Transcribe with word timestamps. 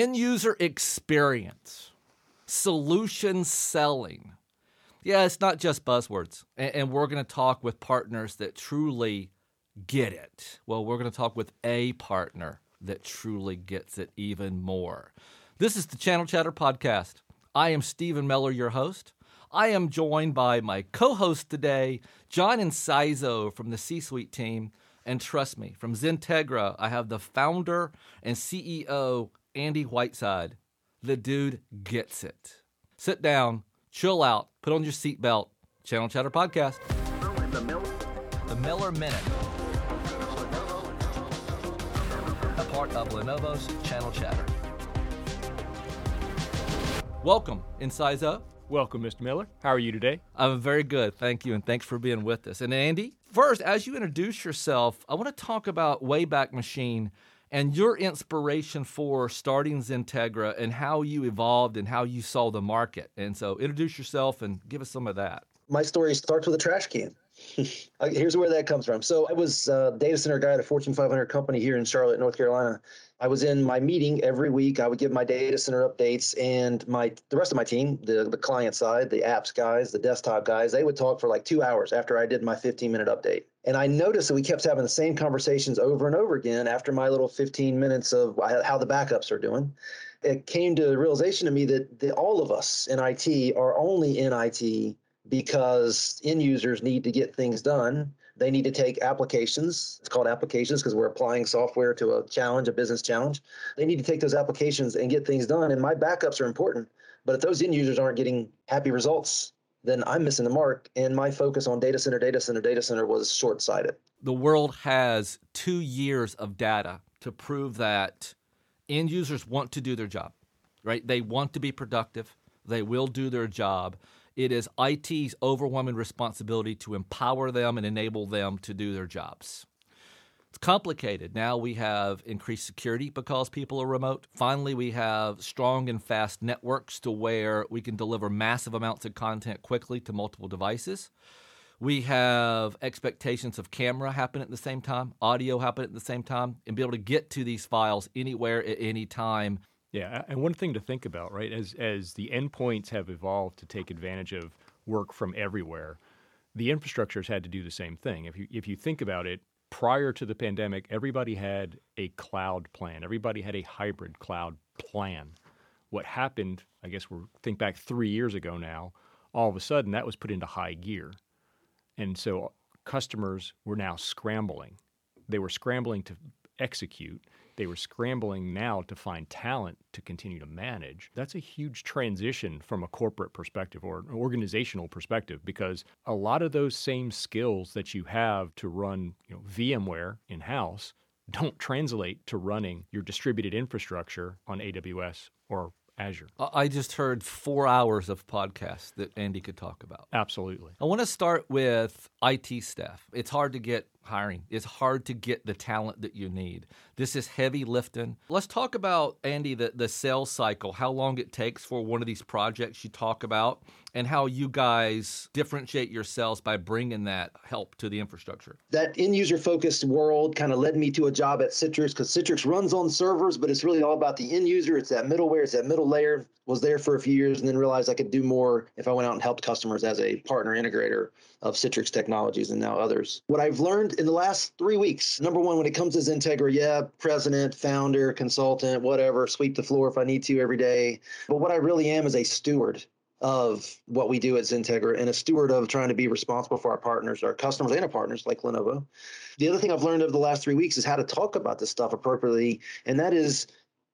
end 0.00 0.16
user 0.16 0.56
experience, 0.58 1.92
solution 2.46 3.44
selling. 3.44 4.32
Yeah, 5.02 5.24
it's 5.24 5.40
not 5.40 5.58
just 5.58 5.84
buzzwords. 5.84 6.44
And, 6.56 6.90
we're 6.90 7.06
going 7.06 7.24
to 7.24 7.34
talk 7.34 7.62
with 7.62 7.78
partners 7.78 8.36
that 8.36 8.56
truly 8.56 9.30
get 9.86 10.12
it. 10.12 10.60
Well, 10.66 10.84
we're 10.84 10.98
going 10.98 11.10
to 11.10 11.16
talk 11.16 11.36
with 11.36 11.52
a 11.62 11.92
partner 11.94 12.60
that 12.80 13.04
truly 13.04 13.54
gets 13.54 13.98
it 13.98 14.10
even 14.16 14.60
more. 14.60 15.12
This 15.58 15.76
is 15.76 15.86
the 15.86 15.96
Channel 15.96 16.26
Chatter 16.26 16.52
Podcast. 16.52 17.14
I 17.54 17.70
am 17.70 17.82
Stephen 17.82 18.26
Miller, 18.26 18.50
your 18.50 18.70
host. 18.70 19.12
I 19.52 19.68
am 19.68 19.90
joined 19.90 20.34
by 20.34 20.60
my 20.60 20.82
co 20.90 21.14
host 21.14 21.48
today, 21.48 22.00
John 22.28 22.58
Inciso 22.58 23.54
from 23.54 23.70
the 23.70 23.78
C 23.78 24.00
Suite 24.00 24.32
team. 24.32 24.72
And 25.06 25.20
trust 25.20 25.58
me, 25.58 25.74
from 25.78 25.94
Xentegra, 25.94 26.74
I 26.78 26.88
have 26.88 27.08
the 27.08 27.18
founder 27.18 27.92
and 28.22 28.36
CEO, 28.36 29.28
Andy 29.54 29.84
Whiteside. 29.84 30.56
The 31.02 31.16
dude 31.16 31.60
gets 31.84 32.24
it. 32.24 32.62
Sit 32.96 33.22
down, 33.22 33.62
chill 33.90 34.22
out, 34.22 34.48
put 34.62 34.72
on 34.72 34.82
your 34.82 34.92
seatbelt. 34.92 35.48
Channel 35.84 36.08
Chatter 36.08 36.30
Podcast. 36.30 36.78
The 38.46 38.56
Miller 38.56 38.90
Minute. 38.90 39.14
A 42.56 42.64
part 42.72 42.94
of 42.94 43.10
Lenovo's 43.10 43.68
Channel 43.88 44.10
Chatter. 44.10 44.44
Welcome, 47.22 47.62
Inciso. 47.80 48.42
Welcome, 48.68 49.02
Mr. 49.02 49.20
Miller. 49.20 49.46
How 49.62 49.68
are 49.68 49.78
you 49.78 49.92
today? 49.92 50.20
I'm 50.34 50.58
very 50.58 50.82
good. 50.82 51.14
Thank 51.14 51.44
you. 51.44 51.54
And 51.54 51.64
thanks 51.64 51.84
for 51.86 51.98
being 51.98 52.24
with 52.24 52.46
us. 52.48 52.60
And 52.60 52.72
Andy, 52.74 53.14
first, 53.30 53.60
as 53.60 53.86
you 53.86 53.94
introduce 53.94 54.44
yourself, 54.44 55.04
I 55.08 55.14
want 55.14 55.26
to 55.26 55.44
talk 55.44 55.66
about 55.66 56.02
Wayback 56.02 56.52
Machine 56.52 57.10
and 57.54 57.76
your 57.76 57.96
inspiration 57.96 58.82
for 58.82 59.28
starting 59.28 59.80
Xentegra 59.80 60.60
and 60.60 60.72
how 60.72 61.02
you 61.02 61.22
evolved 61.22 61.76
and 61.76 61.86
how 61.86 62.02
you 62.02 62.20
saw 62.20 62.50
the 62.50 62.60
market. 62.60 63.12
And 63.16 63.36
so 63.36 63.56
introduce 63.58 63.96
yourself 63.96 64.42
and 64.42 64.60
give 64.68 64.82
us 64.82 64.90
some 64.90 65.06
of 65.06 65.14
that. 65.14 65.44
My 65.68 65.82
story 65.82 66.16
starts 66.16 66.48
with 66.48 66.56
a 66.56 66.58
trash 66.58 66.88
can. 66.88 67.14
Here's 68.10 68.36
where 68.36 68.50
that 68.50 68.66
comes 68.66 68.86
from. 68.86 69.02
So 69.02 69.28
I 69.30 69.34
was 69.34 69.68
a 69.68 69.94
data 69.96 70.18
center 70.18 70.40
guy 70.40 70.54
at 70.54 70.60
a 70.60 70.64
Fortune 70.64 70.94
500 70.94 71.26
company 71.26 71.60
here 71.60 71.76
in 71.76 71.84
Charlotte, 71.84 72.18
North 72.18 72.36
Carolina. 72.36 72.80
I 73.20 73.28
was 73.28 73.44
in 73.44 73.62
my 73.62 73.78
meeting 73.78 74.22
every 74.22 74.50
week. 74.50 74.80
I 74.80 74.88
would 74.88 74.98
give 74.98 75.12
my 75.12 75.24
data 75.24 75.56
center 75.56 75.88
updates, 75.88 76.34
and 76.40 76.86
my 76.88 77.12
the 77.30 77.36
rest 77.36 77.52
of 77.52 77.56
my 77.56 77.64
team, 77.64 77.98
the 78.02 78.24
the 78.24 78.36
client 78.36 78.74
side, 78.74 79.08
the 79.08 79.20
apps 79.22 79.54
guys, 79.54 79.92
the 79.92 79.98
desktop 79.98 80.44
guys, 80.44 80.72
they 80.72 80.84
would 80.84 80.96
talk 80.96 81.20
for 81.20 81.28
like 81.28 81.44
two 81.44 81.62
hours 81.62 81.92
after 81.92 82.18
I 82.18 82.26
did 82.26 82.42
my 82.42 82.56
15 82.56 82.90
minute 82.90 83.08
update. 83.08 83.44
And 83.64 83.76
I 83.76 83.86
noticed 83.86 84.28
that 84.28 84.34
we 84.34 84.42
kept 84.42 84.64
having 84.64 84.82
the 84.82 84.88
same 84.88 85.16
conversations 85.16 85.78
over 85.78 86.06
and 86.06 86.16
over 86.16 86.34
again 86.34 86.68
after 86.68 86.92
my 86.92 87.08
little 87.08 87.28
15 87.28 87.78
minutes 87.78 88.12
of 88.12 88.38
how 88.64 88.76
the 88.76 88.86
backups 88.86 89.30
are 89.30 89.38
doing. 89.38 89.72
It 90.22 90.46
came 90.46 90.74
to 90.76 90.86
the 90.86 90.98
realization 90.98 91.46
to 91.46 91.50
me 91.50 91.64
that, 91.66 92.00
that 92.00 92.12
all 92.12 92.42
of 92.42 92.50
us 92.50 92.88
in 92.88 92.98
IT 92.98 93.56
are 93.56 93.78
only 93.78 94.18
in 94.18 94.32
IT 94.32 94.96
because 95.28 96.20
end 96.24 96.42
users 96.42 96.82
need 96.82 97.04
to 97.04 97.12
get 97.12 97.34
things 97.34 97.62
done 97.62 98.12
they 98.36 98.50
need 98.50 98.64
to 98.64 98.70
take 98.70 99.00
applications. 99.02 99.98
It's 100.00 100.08
called 100.08 100.26
applications 100.26 100.82
because 100.82 100.94
we're 100.94 101.06
applying 101.06 101.46
software 101.46 101.94
to 101.94 102.16
a 102.16 102.28
challenge, 102.28 102.68
a 102.68 102.72
business 102.72 103.02
challenge. 103.02 103.42
They 103.76 103.86
need 103.86 103.98
to 103.98 104.04
take 104.04 104.20
those 104.20 104.34
applications 104.34 104.96
and 104.96 105.10
get 105.10 105.26
things 105.26 105.46
done. 105.46 105.70
And 105.70 105.80
my 105.80 105.94
backups 105.94 106.40
are 106.40 106.46
important. 106.46 106.88
But 107.24 107.36
if 107.36 107.40
those 107.40 107.62
end 107.62 107.74
users 107.74 107.98
aren't 107.98 108.16
getting 108.16 108.48
happy 108.66 108.90
results, 108.90 109.52
then 109.84 110.02
I'm 110.06 110.24
missing 110.24 110.44
the 110.44 110.50
mark. 110.50 110.88
And 110.96 111.14
my 111.14 111.30
focus 111.30 111.66
on 111.66 111.78
data 111.78 111.98
center, 111.98 112.18
data 112.18 112.40
center, 112.40 112.60
data 112.60 112.82
center 112.82 113.06
was 113.06 113.32
short 113.32 113.62
sighted. 113.62 113.94
The 114.22 114.32
world 114.32 114.74
has 114.82 115.38
two 115.52 115.80
years 115.80 116.34
of 116.34 116.56
data 116.56 117.00
to 117.20 117.30
prove 117.30 117.76
that 117.76 118.34
end 118.88 119.10
users 119.10 119.46
want 119.46 119.72
to 119.72 119.80
do 119.80 119.94
their 119.94 120.06
job, 120.06 120.32
right? 120.82 121.06
They 121.06 121.20
want 121.20 121.52
to 121.52 121.60
be 121.60 121.72
productive, 121.72 122.34
they 122.66 122.82
will 122.82 123.06
do 123.06 123.30
their 123.30 123.46
job. 123.46 123.96
It 124.36 124.50
is 124.50 124.68
IT's 124.78 125.34
overwhelming 125.42 125.94
responsibility 125.94 126.74
to 126.76 126.94
empower 126.94 127.50
them 127.50 127.78
and 127.78 127.86
enable 127.86 128.26
them 128.26 128.58
to 128.58 128.74
do 128.74 128.92
their 128.92 129.06
jobs. 129.06 129.66
It's 130.48 130.58
complicated. 130.58 131.34
Now 131.34 131.56
we 131.56 131.74
have 131.74 132.22
increased 132.26 132.66
security 132.66 133.10
because 133.10 133.48
people 133.48 133.80
are 133.80 133.86
remote. 133.86 134.28
Finally, 134.36 134.74
we 134.74 134.92
have 134.92 135.42
strong 135.42 135.88
and 135.88 136.02
fast 136.02 136.42
networks 136.42 137.00
to 137.00 137.10
where 137.10 137.64
we 137.70 137.80
can 137.80 137.96
deliver 137.96 138.30
massive 138.30 138.74
amounts 138.74 139.04
of 139.04 139.14
content 139.14 139.62
quickly 139.62 139.98
to 140.00 140.12
multiple 140.12 140.46
devices. 140.46 141.10
We 141.80 142.02
have 142.02 142.76
expectations 142.82 143.58
of 143.58 143.72
camera 143.72 144.12
happen 144.12 144.42
at 144.42 144.50
the 144.50 144.56
same 144.56 144.80
time, 144.80 145.14
audio 145.20 145.58
happen 145.58 145.84
at 145.84 145.92
the 145.92 146.00
same 146.00 146.22
time, 146.22 146.56
and 146.66 146.76
be 146.76 146.82
able 146.82 146.92
to 146.92 146.98
get 146.98 147.30
to 147.30 147.42
these 147.42 147.66
files 147.66 148.08
anywhere 148.14 148.64
at 148.64 148.76
any 148.78 149.06
time 149.06 149.58
yeah, 149.94 150.22
and 150.26 150.42
one 150.42 150.54
thing 150.54 150.74
to 150.74 150.80
think 150.80 151.06
about, 151.06 151.32
right, 151.32 151.52
as 151.52 151.72
as 151.78 152.14
the 152.14 152.28
endpoints 152.34 152.88
have 152.88 153.08
evolved 153.08 153.60
to 153.60 153.66
take 153.66 153.92
advantage 153.92 154.32
of 154.32 154.50
work 154.86 155.12
from 155.12 155.32
everywhere, 155.36 155.98
the 156.56 156.70
infrastructures 156.70 157.28
had 157.28 157.44
to 157.44 157.48
do 157.48 157.62
the 157.62 157.70
same 157.70 157.96
thing. 157.96 158.24
If 158.24 158.36
you 158.36 158.48
if 158.50 158.66
you 158.66 158.74
think 158.74 159.00
about 159.00 159.24
it, 159.24 159.40
prior 159.70 160.12
to 160.12 160.26
the 160.26 160.34
pandemic, 160.34 160.88
everybody 160.90 161.36
had 161.36 161.78
a 161.96 162.08
cloud 162.08 162.66
plan. 162.72 163.04
Everybody 163.04 163.40
had 163.40 163.54
a 163.54 163.62
hybrid 163.62 164.18
cloud 164.18 164.56
plan. 164.80 165.30
What 165.90 166.06
happened, 166.06 166.64
I 166.82 166.88
guess 166.88 167.08
we 167.08 167.18
think 167.44 167.58
back 167.58 167.76
3 167.76 168.08
years 168.08 168.34
ago 168.34 168.58
now, 168.58 168.92
all 169.32 169.48
of 169.48 169.54
a 169.54 169.60
sudden 169.60 169.92
that 169.92 170.04
was 170.04 170.16
put 170.16 170.32
into 170.32 170.46
high 170.46 170.74
gear. 170.74 171.12
And 171.96 172.18
so 172.18 172.50
customers 172.84 173.52
were 173.64 173.76
now 173.76 173.94
scrambling. 173.94 174.76
They 175.28 175.38
were 175.38 175.48
scrambling 175.48 176.02
to 176.02 176.16
execute 176.58 177.22
they 177.56 177.66
were 177.66 177.76
scrambling 177.76 178.52
now 178.52 178.82
to 178.82 178.96
find 178.96 179.28
talent 179.30 179.78
to 179.92 180.02
continue 180.02 180.38
to 180.38 180.46
manage. 180.46 181.10
That's 181.14 181.34
a 181.34 181.40
huge 181.40 181.84
transition 181.84 182.60
from 182.60 182.82
a 182.82 182.88
corporate 182.88 183.32
perspective 183.32 183.84
or 183.84 184.00
an 184.00 184.14
organizational 184.14 184.88
perspective 184.88 185.40
because 185.44 185.84
a 186.06 186.14
lot 186.14 186.42
of 186.42 186.52
those 186.52 186.76
same 186.76 187.10
skills 187.10 187.72
that 187.74 187.94
you 187.94 188.04
have 188.04 188.54
to 188.56 188.68
run 188.68 189.14
you 189.28 189.36
know, 189.36 189.42
VMware 189.48 190.18
in 190.28 190.40
house 190.40 190.94
don't 191.30 191.58
translate 191.58 192.26
to 192.26 192.36
running 192.36 192.84
your 192.90 193.02
distributed 193.02 193.54
infrastructure 193.54 194.38
on 194.46 194.58
AWS 194.58 195.30
or 195.48 195.72
Azure. 195.96 196.26
I 196.38 196.66
just 196.66 196.92
heard 196.92 197.22
four 197.22 197.68
hours 197.68 198.08
of 198.08 198.26
podcasts 198.26 198.92
that 198.96 199.16
Andy 199.16 199.40
could 199.40 199.56
talk 199.56 199.84
about. 199.84 200.08
Absolutely. 200.12 200.72
I 200.80 200.86
want 200.86 201.00
to 201.00 201.06
start 201.06 201.46
with 201.48 202.10
IT 202.22 202.64
staff. 202.64 203.06
It's 203.12 203.30
hard 203.30 203.52
to 203.52 203.60
get 203.60 203.86
hiring. 204.06 204.44
It's 204.50 204.64
hard 204.64 205.04
to 205.06 205.14
get 205.14 205.46
the 205.46 205.54
talent 205.54 206.02
that 206.02 206.14
you 206.14 206.28
need. 206.28 206.66
This 206.96 207.16
is 207.16 207.26
heavy 207.26 207.64
lifting. 207.64 208.16
Let's 208.28 208.46
talk 208.46 208.74
about, 208.74 209.16
Andy, 209.24 209.54
the, 209.54 209.72
the 209.74 209.88
sales 209.88 210.30
cycle, 210.30 210.72
how 210.72 210.90
long 210.90 211.18
it 211.18 211.32
takes 211.32 211.64
for 211.64 211.82
one 211.82 212.00
of 212.00 212.06
these 212.06 212.22
projects 212.22 212.84
you 212.84 212.90
talk 212.90 213.24
about, 213.24 213.62
and 213.94 214.06
how 214.06 214.26
you 214.26 214.48
guys 214.48 215.28
differentiate 215.32 215.90
yourselves 215.90 216.40
by 216.40 216.56
bringing 216.56 217.04
that 217.04 217.30
help 217.44 217.74
to 217.76 217.88
the 217.88 217.98
infrastructure. 217.98 218.56
That 218.70 218.94
end 218.98 219.14
user 219.14 219.38
focused 219.38 219.84
world 219.84 220.34
kind 220.34 220.52
of 220.52 220.58
led 220.58 220.76
me 220.76 220.90
to 220.92 221.06
a 221.06 221.12
job 221.12 221.42
at 221.42 221.50
Citrix 221.50 221.90
because 221.90 222.10
Citrix 222.10 222.44
runs 222.44 222.72
on 222.72 222.90
servers, 222.90 223.36
but 223.36 223.50
it's 223.50 223.64
really 223.64 223.82
all 223.82 223.94
about 223.94 224.16
the 224.16 224.32
end 224.32 224.48
user. 224.48 224.76
It's 224.76 224.90
that 224.90 225.06
middleware, 225.06 225.44
it's 225.44 225.52
that 225.52 225.66
middle 225.66 225.88
layer. 225.88 226.26
Was 226.46 226.60
there 226.60 226.78
for 226.78 226.96
a 226.96 227.00
few 227.00 227.14
years 227.14 227.40
and 227.40 227.48
then 227.48 227.56
realized 227.56 227.88
I 227.88 227.94
could 227.94 228.10
do 228.10 228.22
more 228.22 228.66
if 228.76 228.86
I 228.86 228.92
went 228.92 229.06
out 229.06 229.14
and 229.14 229.22
helped 229.22 229.42
customers 229.42 229.82
as 229.82 229.98
a 229.98 230.16
partner 230.16 230.54
integrator 230.54 231.08
of 231.40 231.54
Citrix 231.54 231.90
technologies 231.90 232.50
and 232.50 232.60
now 232.60 232.78
others. 232.78 233.22
What 233.28 233.40
I've 233.40 233.60
learned 233.60 233.93
in 233.94 234.06
the 234.06 234.12
last 234.12 234.56
three 234.58 234.76
weeks 234.76 235.20
number 235.20 235.40
one, 235.40 235.56
when 235.56 235.66
it 235.66 235.74
comes 235.74 235.94
to 235.94 236.00
Xentegra, 236.00 236.52
yeah, 236.52 236.82
president, 236.98 237.54
founder, 237.54 238.12
consultant, 238.12 238.82
whatever, 238.82 239.26
sweep 239.26 239.54
the 239.54 239.62
floor 239.62 239.88
if 239.88 239.98
I 239.98 240.04
need 240.04 240.22
to 240.24 240.40
every 240.40 240.56
day. 240.56 241.00
But 241.28 241.36
what 241.36 241.50
I 241.50 241.56
really 241.56 241.90
am 241.90 242.06
is 242.06 242.14
a 242.14 242.24
steward 242.24 242.84
of 243.20 243.74
what 243.86 244.08
we 244.08 244.18
do 244.18 244.36
at 244.36 244.44
Xentegra 244.44 244.98
and 244.98 245.08
a 245.08 245.14
steward 245.14 245.50
of 245.50 245.66
trying 245.68 245.88
to 245.88 245.94
be 245.94 246.08
responsible 246.08 246.58
for 246.58 246.70
our 246.70 246.76
partners, 246.76 247.22
our 247.22 247.32
customers 247.32 247.72
and 247.72 247.82
our 247.82 247.88
partners 247.88 248.26
like 248.26 248.42
Lenovo. 248.42 248.84
The 249.38 249.48
other 249.48 249.58
thing 249.58 249.72
I've 249.72 249.82
learned 249.82 250.02
over 250.02 250.12
the 250.12 250.18
last 250.18 250.42
three 250.42 250.54
weeks 250.54 250.76
is 250.76 250.84
how 250.84 250.96
to 250.96 251.04
talk 251.04 251.34
about 251.34 251.58
this 251.58 251.70
stuff 251.70 251.92
appropriately. 251.92 252.60
And 252.84 253.00
that 253.00 253.14
is 253.14 253.46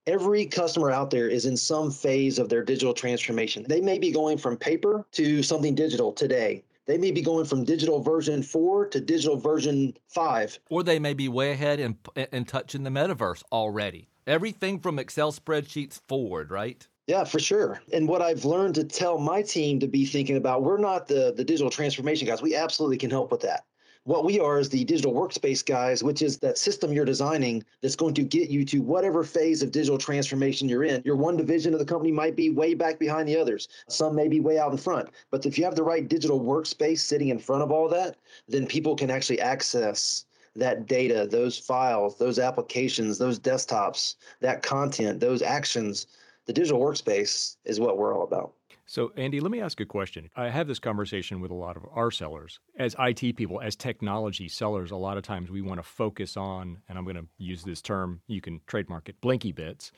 every 0.06 0.46
customer 0.46 0.90
out 0.90 1.10
there 1.10 1.28
is 1.28 1.46
in 1.46 1.56
some 1.56 1.90
phase 1.90 2.38
of 2.38 2.48
their 2.48 2.64
digital 2.64 2.94
transformation. 2.94 3.64
They 3.68 3.80
may 3.80 3.98
be 3.98 4.10
going 4.10 4.38
from 4.38 4.56
paper 4.56 5.06
to 5.12 5.42
something 5.42 5.74
digital 5.74 6.12
today. 6.12 6.64
They 6.90 6.98
may 6.98 7.12
be 7.12 7.22
going 7.22 7.44
from 7.44 7.62
digital 7.62 8.02
version 8.02 8.42
four 8.42 8.84
to 8.88 9.00
digital 9.00 9.36
version 9.36 9.96
five. 10.08 10.58
Or 10.70 10.82
they 10.82 10.98
may 10.98 11.14
be 11.14 11.28
way 11.28 11.52
ahead 11.52 11.78
and, 11.78 11.96
and 12.32 12.48
touching 12.48 12.82
the 12.82 12.90
metaverse 12.90 13.44
already. 13.52 14.08
Everything 14.26 14.80
from 14.80 14.98
Excel 14.98 15.30
spreadsheets 15.30 16.00
forward, 16.08 16.50
right? 16.50 16.84
Yeah, 17.06 17.22
for 17.22 17.38
sure. 17.38 17.80
And 17.92 18.08
what 18.08 18.22
I've 18.22 18.44
learned 18.44 18.74
to 18.74 18.82
tell 18.82 19.18
my 19.18 19.40
team 19.40 19.78
to 19.78 19.86
be 19.86 20.04
thinking 20.04 20.36
about, 20.36 20.64
we're 20.64 20.78
not 20.78 21.06
the, 21.06 21.32
the 21.36 21.44
digital 21.44 21.70
transformation 21.70 22.26
guys. 22.26 22.42
We 22.42 22.56
absolutely 22.56 22.98
can 22.98 23.10
help 23.10 23.30
with 23.30 23.42
that. 23.42 23.62
What 24.04 24.24
we 24.24 24.40
are 24.40 24.58
is 24.58 24.70
the 24.70 24.84
digital 24.84 25.12
workspace 25.12 25.64
guys, 25.64 26.02
which 26.02 26.22
is 26.22 26.38
that 26.38 26.56
system 26.56 26.90
you're 26.90 27.04
designing 27.04 27.62
that's 27.82 27.96
going 27.96 28.14
to 28.14 28.22
get 28.22 28.48
you 28.48 28.64
to 28.64 28.80
whatever 28.80 29.22
phase 29.22 29.62
of 29.62 29.72
digital 29.72 29.98
transformation 29.98 30.70
you're 30.70 30.84
in. 30.84 31.02
Your 31.04 31.16
one 31.16 31.36
division 31.36 31.74
of 31.74 31.80
the 31.80 31.84
company 31.84 32.10
might 32.10 32.34
be 32.34 32.48
way 32.48 32.72
back 32.72 32.98
behind 32.98 33.28
the 33.28 33.36
others. 33.36 33.68
Some 33.88 34.16
may 34.16 34.26
be 34.26 34.40
way 34.40 34.58
out 34.58 34.72
in 34.72 34.78
front. 34.78 35.10
But 35.30 35.44
if 35.44 35.58
you 35.58 35.64
have 35.64 35.74
the 35.74 35.82
right 35.82 36.08
digital 36.08 36.40
workspace 36.40 37.00
sitting 37.00 37.28
in 37.28 37.38
front 37.38 37.62
of 37.62 37.70
all 37.70 37.88
that, 37.90 38.16
then 38.48 38.66
people 38.66 38.96
can 38.96 39.10
actually 39.10 39.40
access 39.40 40.24
that 40.56 40.86
data, 40.86 41.28
those 41.30 41.58
files, 41.58 42.16
those 42.16 42.38
applications, 42.38 43.18
those 43.18 43.38
desktops, 43.38 44.14
that 44.40 44.62
content, 44.62 45.20
those 45.20 45.42
actions, 45.42 46.06
the 46.46 46.54
digital 46.54 46.80
workspace 46.80 47.56
is 47.66 47.78
what 47.78 47.98
we're 47.98 48.16
all 48.16 48.24
about. 48.24 48.54
So, 48.90 49.12
Andy, 49.16 49.38
let 49.38 49.52
me 49.52 49.60
ask 49.60 49.78
a 49.78 49.86
question. 49.86 50.30
I 50.34 50.48
have 50.48 50.66
this 50.66 50.80
conversation 50.80 51.40
with 51.40 51.52
a 51.52 51.54
lot 51.54 51.76
of 51.76 51.84
our 51.92 52.10
sellers. 52.10 52.58
As 52.76 52.96
IT 52.98 53.36
people, 53.36 53.60
as 53.60 53.76
technology 53.76 54.48
sellers, 54.48 54.90
a 54.90 54.96
lot 54.96 55.16
of 55.16 55.22
times 55.22 55.48
we 55.48 55.62
want 55.62 55.78
to 55.78 55.84
focus 55.84 56.36
on, 56.36 56.78
and 56.88 56.98
I'm 56.98 57.04
going 57.04 57.14
to 57.14 57.26
use 57.38 57.62
this 57.62 57.80
term, 57.80 58.20
you 58.26 58.40
can 58.40 58.60
trademark 58.66 59.08
it, 59.08 59.20
blinky 59.20 59.52
bits. 59.52 59.92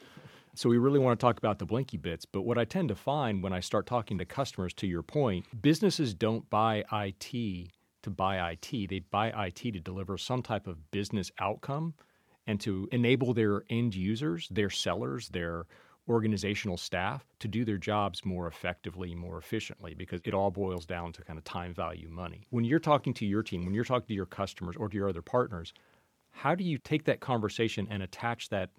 So, 0.54 0.68
we 0.68 0.76
really 0.76 0.98
want 0.98 1.18
to 1.18 1.24
talk 1.24 1.38
about 1.38 1.58
the 1.58 1.64
blinky 1.64 1.96
bits. 1.96 2.26
But 2.26 2.42
what 2.42 2.58
I 2.58 2.66
tend 2.66 2.90
to 2.90 2.94
find 2.94 3.42
when 3.42 3.54
I 3.54 3.60
start 3.60 3.86
talking 3.86 4.18
to 4.18 4.26
customers, 4.26 4.74
to 4.74 4.86
your 4.86 5.02
point, 5.02 5.46
businesses 5.62 6.12
don't 6.12 6.50
buy 6.50 6.84
IT 6.92 7.70
to 8.02 8.10
buy 8.10 8.50
IT, 8.50 8.90
they 8.90 8.98
buy 9.10 9.28
IT 9.46 9.72
to 9.72 9.80
deliver 9.80 10.18
some 10.18 10.42
type 10.42 10.66
of 10.66 10.90
business 10.90 11.30
outcome 11.38 11.94
and 12.46 12.60
to 12.60 12.90
enable 12.92 13.32
their 13.32 13.62
end 13.70 13.94
users, 13.94 14.48
their 14.50 14.68
sellers, 14.68 15.30
their 15.30 15.64
organizational 16.08 16.76
staff 16.76 17.24
to 17.38 17.48
do 17.48 17.64
their 17.64 17.78
jobs 17.78 18.24
more 18.24 18.46
effectively, 18.46 19.14
more 19.14 19.38
efficiently, 19.38 19.94
because 19.94 20.20
it 20.24 20.34
all 20.34 20.50
boils 20.50 20.84
down 20.84 21.12
to 21.12 21.22
kind 21.22 21.38
of 21.38 21.44
time 21.44 21.72
value 21.72 22.08
money. 22.08 22.46
When 22.50 22.64
you're 22.64 22.80
talking 22.80 23.14
to 23.14 23.26
your 23.26 23.42
team, 23.42 23.64
when 23.64 23.74
you're 23.74 23.84
talking 23.84 24.08
to 24.08 24.14
your 24.14 24.26
customers 24.26 24.76
or 24.76 24.88
to 24.88 24.96
your 24.96 25.08
other 25.08 25.22
partners, 25.22 25.72
how 26.30 26.54
do 26.54 26.64
you 26.64 26.78
take 26.78 27.04
that 27.04 27.20
conversation 27.20 27.86
and 27.90 28.02
attach 28.02 28.48
that 28.48 28.70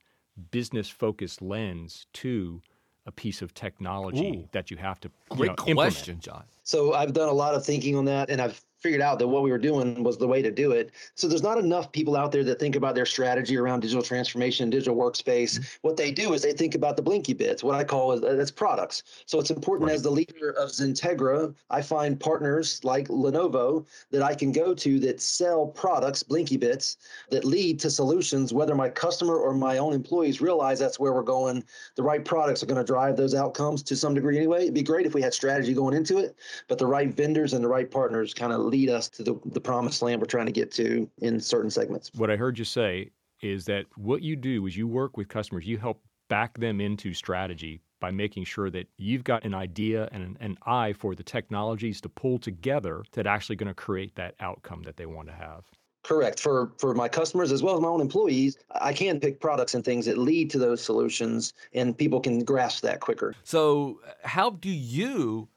business 0.51 0.89
focused 0.89 1.41
lens 1.41 2.07
to 2.13 2.61
a 3.05 3.11
piece 3.11 3.41
of 3.41 3.53
technology 3.53 4.37
Ooh. 4.37 4.49
that 4.51 4.71
you 4.71 4.77
have 4.77 4.99
to 5.01 5.09
you 5.31 5.37
Great 5.37 5.47
know, 5.49 5.65
implement? 5.67 5.93
question, 5.93 6.19
John. 6.19 6.43
So 6.63 6.93
I've 6.93 7.13
done 7.13 7.29
a 7.29 7.33
lot 7.33 7.53
of 7.53 7.65
thinking 7.65 7.95
on 7.95 8.05
that, 8.05 8.29
and 8.29 8.41
I've 8.41 8.61
figured 8.83 9.01
out 9.01 9.17
that 9.17 9.27
what 9.27 9.41
we 9.41 9.49
were 9.49 9.57
doing 9.57 10.03
was 10.03 10.17
the 10.17 10.27
way 10.27 10.41
to 10.41 10.51
do 10.51 10.71
it. 10.71 10.91
So 11.15 11.27
there's 11.27 11.41
not 11.41 11.57
enough 11.57 11.91
people 11.93 12.17
out 12.17 12.33
there 12.33 12.43
that 12.43 12.59
think 12.59 12.75
about 12.75 12.95
their 12.95 13.05
strategy 13.05 13.57
around 13.57 13.79
digital 13.79 14.03
transformation, 14.03 14.69
digital 14.69 14.95
workspace. 14.95 15.77
What 15.81 15.95
they 15.95 16.11
do 16.11 16.33
is 16.33 16.41
they 16.41 16.51
think 16.51 16.75
about 16.75 16.97
the 16.97 17.01
blinky 17.01 17.33
bits, 17.33 17.63
what 17.63 17.75
I 17.75 17.85
call 17.85 18.11
is 18.11 18.21
uh, 18.21 18.33
that's 18.35 18.51
products. 18.51 19.03
So 19.25 19.39
it's 19.39 19.49
important 19.49 19.87
Right. 19.87 19.95
as 19.95 20.03
the 20.03 20.11
leader 20.11 20.51
of 20.51 20.69
Xentegra, 20.69 21.53
I 21.69 21.81
find 21.81 22.19
partners 22.19 22.83
like 22.83 23.07
Lenovo 23.07 23.85
that 24.11 24.21
I 24.21 24.35
can 24.35 24.51
go 24.51 24.73
to 24.73 24.99
that 24.99 25.21
sell 25.21 25.67
products, 25.67 26.21
blinky 26.21 26.57
bits, 26.57 26.97
that 27.31 27.45
lead 27.45 27.79
to 27.79 27.89
solutions, 27.89 28.53
whether 28.53 28.75
my 28.75 28.89
customer 28.89 29.37
or 29.37 29.53
my 29.53 29.77
own 29.77 29.93
employees 29.93 30.41
realize 30.41 30.77
that's 30.79 30.99
where 30.99 31.13
we're 31.13 31.23
going. 31.23 31.63
The 31.95 32.03
right 32.03 32.23
products 32.23 32.61
are 32.61 32.65
going 32.65 32.77
to 32.77 32.83
drive 32.83 33.15
those 33.15 33.33
outcomes 33.33 33.81
to 33.83 33.95
some 33.95 34.13
degree 34.13 34.37
anyway. 34.37 34.63
It'd 34.63 34.73
be 34.73 34.83
great 34.83 35.05
if 35.05 35.13
we 35.13 35.21
had 35.21 35.33
strategy 35.33 35.73
going 35.73 35.95
into 35.95 36.17
it, 36.17 36.35
but 36.67 36.77
the 36.77 36.87
right 36.87 37.13
vendors 37.13 37.53
and 37.53 37.63
the 37.63 37.69
right 37.69 37.89
partners 37.89 38.33
kind 38.33 38.51
of 38.51 38.72
lead 38.73 38.89
us 38.89 39.07
to 39.07 39.23
the, 39.23 39.39
the 39.45 39.61
promised 39.61 40.01
land 40.01 40.19
we're 40.19 40.25
trying 40.25 40.47
to 40.47 40.51
get 40.51 40.71
to 40.71 41.07
in 41.19 41.39
certain 41.39 41.69
segments. 41.69 42.11
What 42.15 42.31
I 42.31 42.35
heard 42.35 42.57
you 42.57 42.65
say 42.65 43.11
is 43.41 43.65
that 43.65 43.85
what 43.95 44.23
you 44.23 44.35
do 44.35 44.65
is 44.65 44.75
you 44.75 44.87
work 44.87 45.15
with 45.15 45.27
customers, 45.27 45.67
you 45.67 45.77
help 45.77 46.01
back 46.27 46.57
them 46.57 46.81
into 46.81 47.13
strategy 47.13 47.81
by 47.99 48.09
making 48.09 48.45
sure 48.45 48.71
that 48.71 48.87
you've 48.97 49.23
got 49.23 49.45
an 49.45 49.53
idea 49.53 50.09
and 50.11 50.23
an, 50.23 50.37
an 50.39 50.57
eye 50.65 50.91
for 50.93 51.13
the 51.13 51.23
technologies 51.23 52.01
to 52.01 52.09
pull 52.09 52.39
together 52.39 53.03
that 53.11 53.27
actually 53.27 53.55
going 53.55 53.67
to 53.67 53.75
create 53.75 54.15
that 54.15 54.33
outcome 54.39 54.81
that 54.83 54.97
they 54.97 55.05
want 55.05 55.27
to 55.27 55.33
have. 55.33 55.65
Correct. 56.03 56.39
For 56.39 56.73
for 56.79 56.93
my 56.93 57.07
customers 57.07 57.51
as 57.51 57.63
well 57.63 57.75
as 57.75 57.81
my 57.81 57.87
own 57.87 58.01
employees, 58.01 58.57
I 58.71 58.91
can 58.91 59.21
pick 59.21 59.39
products 59.39 59.73
and 59.73 59.85
things 59.85 60.05
that 60.05 60.17
lead 60.17 60.49
to 60.49 60.59
those 60.59 60.83
solutions 60.83 61.53
and 61.73 61.97
people 61.97 62.19
can 62.19 62.43
grasp 62.43 62.83
that 62.83 62.99
quicker. 62.99 63.35
So, 63.43 64.01
how 64.23 64.49
do 64.49 64.69
you 64.69 65.47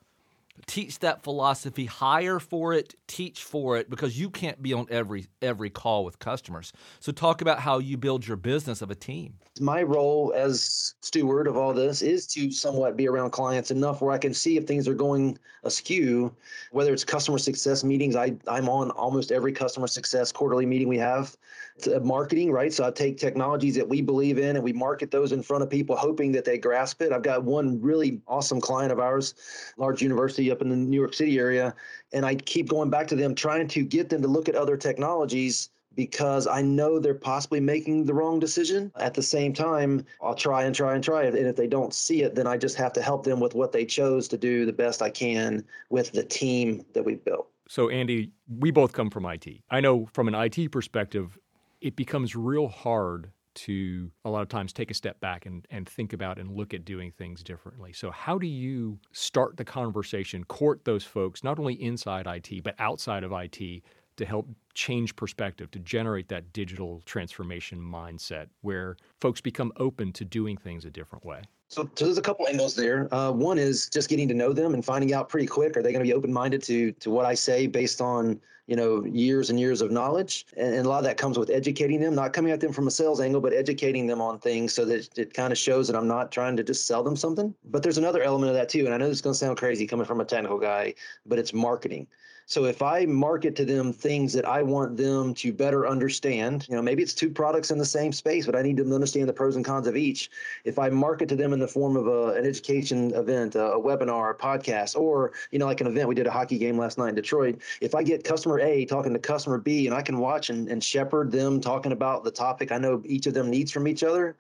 teach 0.67 0.99
that 1.01 1.23
philosophy, 1.23 1.87
hire 1.87 2.39
for 2.39 2.73
it, 2.73 2.95
teach 3.07 3.43
for 3.43 3.77
it 3.77 3.91
because 3.91 4.19
you 4.19 4.31
can't 4.31 4.63
be 4.63 4.73
on 4.73 4.87
every 4.91 5.27
every 5.43 5.71
call 5.71 6.05
with 6.05 6.19
customers. 6.19 6.73
So 7.01 7.13
talk 7.13 7.41
about 7.41 7.61
how 7.61 7.79
you 7.79 7.97
build 7.97 8.27
your 8.27 8.37
business 8.37 8.83
of 8.83 8.91
a 8.91 8.95
team. 8.95 9.35
My 9.61 9.83
role 9.83 10.33
as 10.37 10.95
steward 11.01 11.47
of 11.47 11.57
all 11.57 11.73
this 11.73 12.03
is 12.03 12.27
to 12.29 12.51
somewhat 12.51 12.97
be 12.97 13.09
around 13.09 13.31
clients 13.31 13.71
enough 13.71 14.03
where 14.03 14.13
I 14.13 14.19
can 14.19 14.35
see 14.35 14.57
if 14.57 14.67
things 14.67 14.87
are 14.87 14.95
going 14.95 15.39
askew, 15.65 16.35
whether 16.73 16.93
it's 16.93 17.05
customer 17.05 17.39
success 17.39 17.83
meetings. 17.83 18.17
I, 18.17 18.35
I'm 18.49 18.69
on 18.69 18.91
almost 18.91 19.33
every 19.33 19.53
customer 19.53 19.87
success 19.87 20.33
quarterly 20.33 20.67
meeting 20.67 20.89
we 20.89 20.99
have. 20.99 21.37
Uh, 21.85 22.01
marketing, 22.01 22.51
right? 22.51 22.73
So 22.73 22.87
I 22.87 22.91
take 22.91 23.19
technologies 23.19 23.75
that 23.75 23.87
we 23.87 24.01
believe 24.01 24.39
in 24.39 24.57
and 24.57 24.65
we 24.65 24.73
market 24.73 25.11
those 25.11 25.33
in 25.33 25.43
front 25.43 25.63
of 25.63 25.69
people, 25.69 25.95
hoping 25.95 26.33
that 26.33 26.47
they 26.47 26.57
grasp 26.57 27.03
it. 27.03 27.13
I've 27.13 27.23
got 27.23 27.45
one 27.45 27.81
really 27.83 28.23
awesome 28.27 28.63
client 28.63 28.91
of 28.91 28.99
ours, 28.99 29.35
large 29.77 30.01
university 30.01 30.51
up 30.51 30.63
in 30.63 30.71
the 30.71 30.77
New 30.77 30.99
York 30.99 31.13
City 31.13 31.39
area, 31.39 31.75
and 32.15 32.25
I 32.25 32.35
keep 32.37 32.71
going 32.71 32.89
back 32.89 33.07
to 33.09 33.15
them, 33.15 33.35
trying 33.35 33.69
to 33.69 33.85
get 33.85 34.09
them 34.09 34.23
to 34.23 34.29
look 34.29 34.49
at 34.49 34.55
other 34.55 34.79
technologies 34.79 35.69
because 35.95 36.47
I 36.47 36.63
know 36.63 36.99
they're 36.99 37.15
possibly 37.15 37.61
making 37.61 38.07
the 38.07 38.15
wrong 38.15 38.41
decision. 38.41 38.91
At 38.97 39.13
the 39.13 39.23
same 39.23 39.53
time, 39.53 40.05
I'll 40.23 40.35
try 40.35 40.65
and 40.65 40.75
try 40.75 40.95
and 40.95 41.05
try 41.05 41.25
it. 41.25 41.35
And 41.35 41.47
if 41.47 41.57
they 41.57 41.67
don't 41.67 41.93
see 41.93 42.23
it, 42.23 42.35
then 42.35 42.47
I 42.47 42.57
just 42.57 42.77
have 42.77 42.95
to 42.95 43.03
help 43.03 43.23
them 43.23 43.39
with 43.39 43.55
what 43.55 43.73
they 43.73 43.85
chose 43.85 44.29
to 44.29 44.39
do 44.39 44.65
the 44.65 44.73
best 44.73 45.03
I 45.03 45.11
can 45.11 45.63
with 45.91 46.13
the 46.13 46.25
team 46.25 46.87
that 46.95 47.05
we've 47.05 47.23
built. 47.23 47.49
So, 47.69 47.91
Andy, 47.91 48.31
we 48.49 48.71
both 48.71 48.93
come 48.93 49.11
from 49.11 49.27
IT. 49.27 49.47
I 49.71 49.81
know 49.81 50.07
from 50.13 50.29
an 50.29 50.35
IT 50.35 50.71
perspective, 50.71 51.37
it 51.87 51.95
becomes 51.95 52.35
real 52.35 52.67
hard 52.67 53.31
to 53.55 54.11
a 54.25 54.29
lot 54.29 54.43
of 54.43 54.49
times 54.49 54.73
take 54.73 54.91
a 54.91 54.95
step 54.95 55.21
back 55.21 55.47
and, 55.47 55.65
and 55.71 55.89
think 55.89 56.13
about 56.13 56.37
and 56.37 56.51
look 56.51 56.75
at 56.75 56.85
doing 56.85 57.13
things 57.13 57.45
differently. 57.45 57.93
So, 57.93 58.11
how 58.11 58.39
do 58.39 58.47
you 58.49 58.99
start 59.13 59.57
the 59.57 59.65
conversation, 59.65 60.43
court 60.45 60.85
those 60.85 61.05
folks, 61.05 61.45
not 61.45 61.61
only 61.61 61.75
inside 61.75 62.27
IT, 62.27 62.65
but 62.65 62.75
outside 62.81 63.23
of 63.23 63.31
IT, 63.31 63.85
to 64.17 64.25
help 64.25 64.49
change 64.75 65.15
perspective, 65.15 65.71
to 65.71 65.79
generate 65.79 66.29
that 66.29 66.53
digital 66.53 67.03
transformation 67.05 67.79
mindset 67.79 68.49
where 68.63 68.97
folks 69.21 69.41
become 69.41 69.73
open 69.77 70.13
to 70.15 70.25
doing 70.25 70.57
things 70.57 70.85
a 70.85 70.91
different 70.91 71.25
way? 71.25 71.43
So, 71.69 71.89
so 71.97 72.05
there's 72.05 72.19
a 72.19 72.23
couple 72.23 72.47
angles 72.47 72.75
there. 72.75 73.13
Uh, 73.13 73.33
one 73.33 73.59
is 73.59 73.89
just 73.91 74.09
getting 74.09 74.29
to 74.29 74.35
know 74.35 74.53
them 74.53 74.75
and 74.75 74.85
finding 74.85 75.13
out 75.13 75.29
pretty 75.29 75.47
quick 75.47 75.77
are 75.77 75.83
they 75.83 75.93
going 75.93 76.05
to 76.05 76.09
be 76.09 76.15
open-minded 76.15 76.63
to 76.65 76.93
to 76.93 77.11
what 77.11 77.27
I 77.27 77.35
say 77.35 77.67
based 77.67 78.01
on 78.01 78.41
you 78.69 78.77
know 78.77 79.05
years 79.05 79.51
and 79.51 79.59
years 79.59 79.81
of 79.81 79.91
knowledge, 79.91 80.47
and, 80.57 80.75
and 80.75 80.87
a 80.87 80.89
lot 80.89 80.99
of 80.99 81.05
that 81.05 81.17
comes 81.17 81.39
with 81.39 81.51
educating 81.51 82.01
them, 82.01 82.15
not 82.15 82.33
coming 82.33 82.53
at 82.53 82.61
them 82.61 82.73
from 82.73 82.87
a 82.87 82.91
sales 82.91 83.21
angle, 83.21 83.41
but 83.41 83.53
educating 83.53 84.07
them 84.07 84.21
on 84.21 84.39
things 84.39 84.75
so 84.75 84.85
that 84.85 85.19
it 85.19 85.35
kind 85.35 85.53
of 85.53 85.59
shows 85.59 85.89
that 85.89 85.97
I'm 85.97 86.09
not 86.09 86.31
trying 86.31 86.57
to 86.57 86.63
just 86.63 86.87
sell 86.87 87.03
them 87.03 87.17
something. 87.17 87.53
But 87.65 87.83
there's 87.83 87.99
another 87.99 88.23
element 88.23 88.51
of 88.51 88.57
that 88.57 88.69
too, 88.69 88.85
and 88.85 88.95
I 88.95 88.97
know 88.97 89.09
this 89.09 89.17
is 89.17 89.23
going 89.23 89.35
to 89.35 89.39
sound 89.39 89.57
crazy 89.57 89.87
coming 89.87 90.07
from 90.07 90.21
a 90.21 90.25
technical 90.25 90.59
guy, 90.59 90.95
but 91.27 91.39
it's 91.39 91.53
marketing. 91.53 92.07
So 92.49 92.65
if 92.67 92.81
I 92.81 93.07
market 93.07 93.57
to 93.57 93.65
them 93.65 93.93
things 93.93 94.33
that 94.35 94.45
I 94.45 94.63
want 94.63 94.97
them 94.97 95.35
to 95.35 95.53
better 95.53 95.89
understand, 95.89 96.65
you 96.69 96.77
know, 96.77 96.83
maybe 96.83 97.03
it's 97.03 97.13
two 97.13 97.29
products 97.29 97.73
in 97.73 97.79
the 97.79 97.85
same 97.85 98.13
space, 98.13 98.47
but 98.47 98.55
I 98.55 98.63
need 98.63 98.77
them 98.77 98.89
to 98.91 98.95
understand 98.95 99.29
the 99.29 99.33
pros 99.33 99.57
and 99.57 99.65
cons 99.65 99.89
of 99.89 99.97
each. 99.97 100.31
If 100.65 100.79
I 100.79 100.89
market 100.89 101.29
to 101.31 101.37
them 101.37 101.53
in 101.53 101.59
the 101.59 101.67
form 101.67 101.97
of 101.97 102.07
a, 102.07 102.35
an 102.35 102.47
education 102.47 103.13
event, 103.15 103.57
a, 103.57 103.73
a 103.73 103.83
webinar, 103.83 104.31
a 104.31 104.35
podcast, 104.35 104.95
or 104.95 105.33
you 105.51 105.59
know, 105.59 105.67
like 105.67 105.81
an 105.81 105.89
event, 105.89 106.07
we 106.07 106.15
did 106.15 106.29
a 106.29 106.31
hockey 106.31 106.57
game 106.57 106.79
last 106.79 106.99
night 106.99 107.09
in 107.09 107.15
Detroit. 107.17 107.61
If 107.81 107.97
I 107.97 108.05
get 108.05 108.23
customer 108.23 108.61
A 108.61 108.85
talking 108.85 109.13
to 109.13 109.19
customer 109.19 109.59
B, 109.59 109.89
and 109.89 109.95
I 109.95 110.03
can 110.03 110.19
watch 110.19 110.49
and, 110.49 110.69
and 110.69 110.83
shepherd 110.83 111.33
them 111.33 111.61
talking 111.61 111.91
about 111.91 112.23
the 112.23 112.31
topic 112.31 112.71
I 112.71 112.79
know 112.79 113.03
each 113.05 113.27
of 113.27 113.35
them 113.35 113.51
needs 113.51 113.73
from 113.73 113.89
each 113.89 114.05
other, 114.05 114.37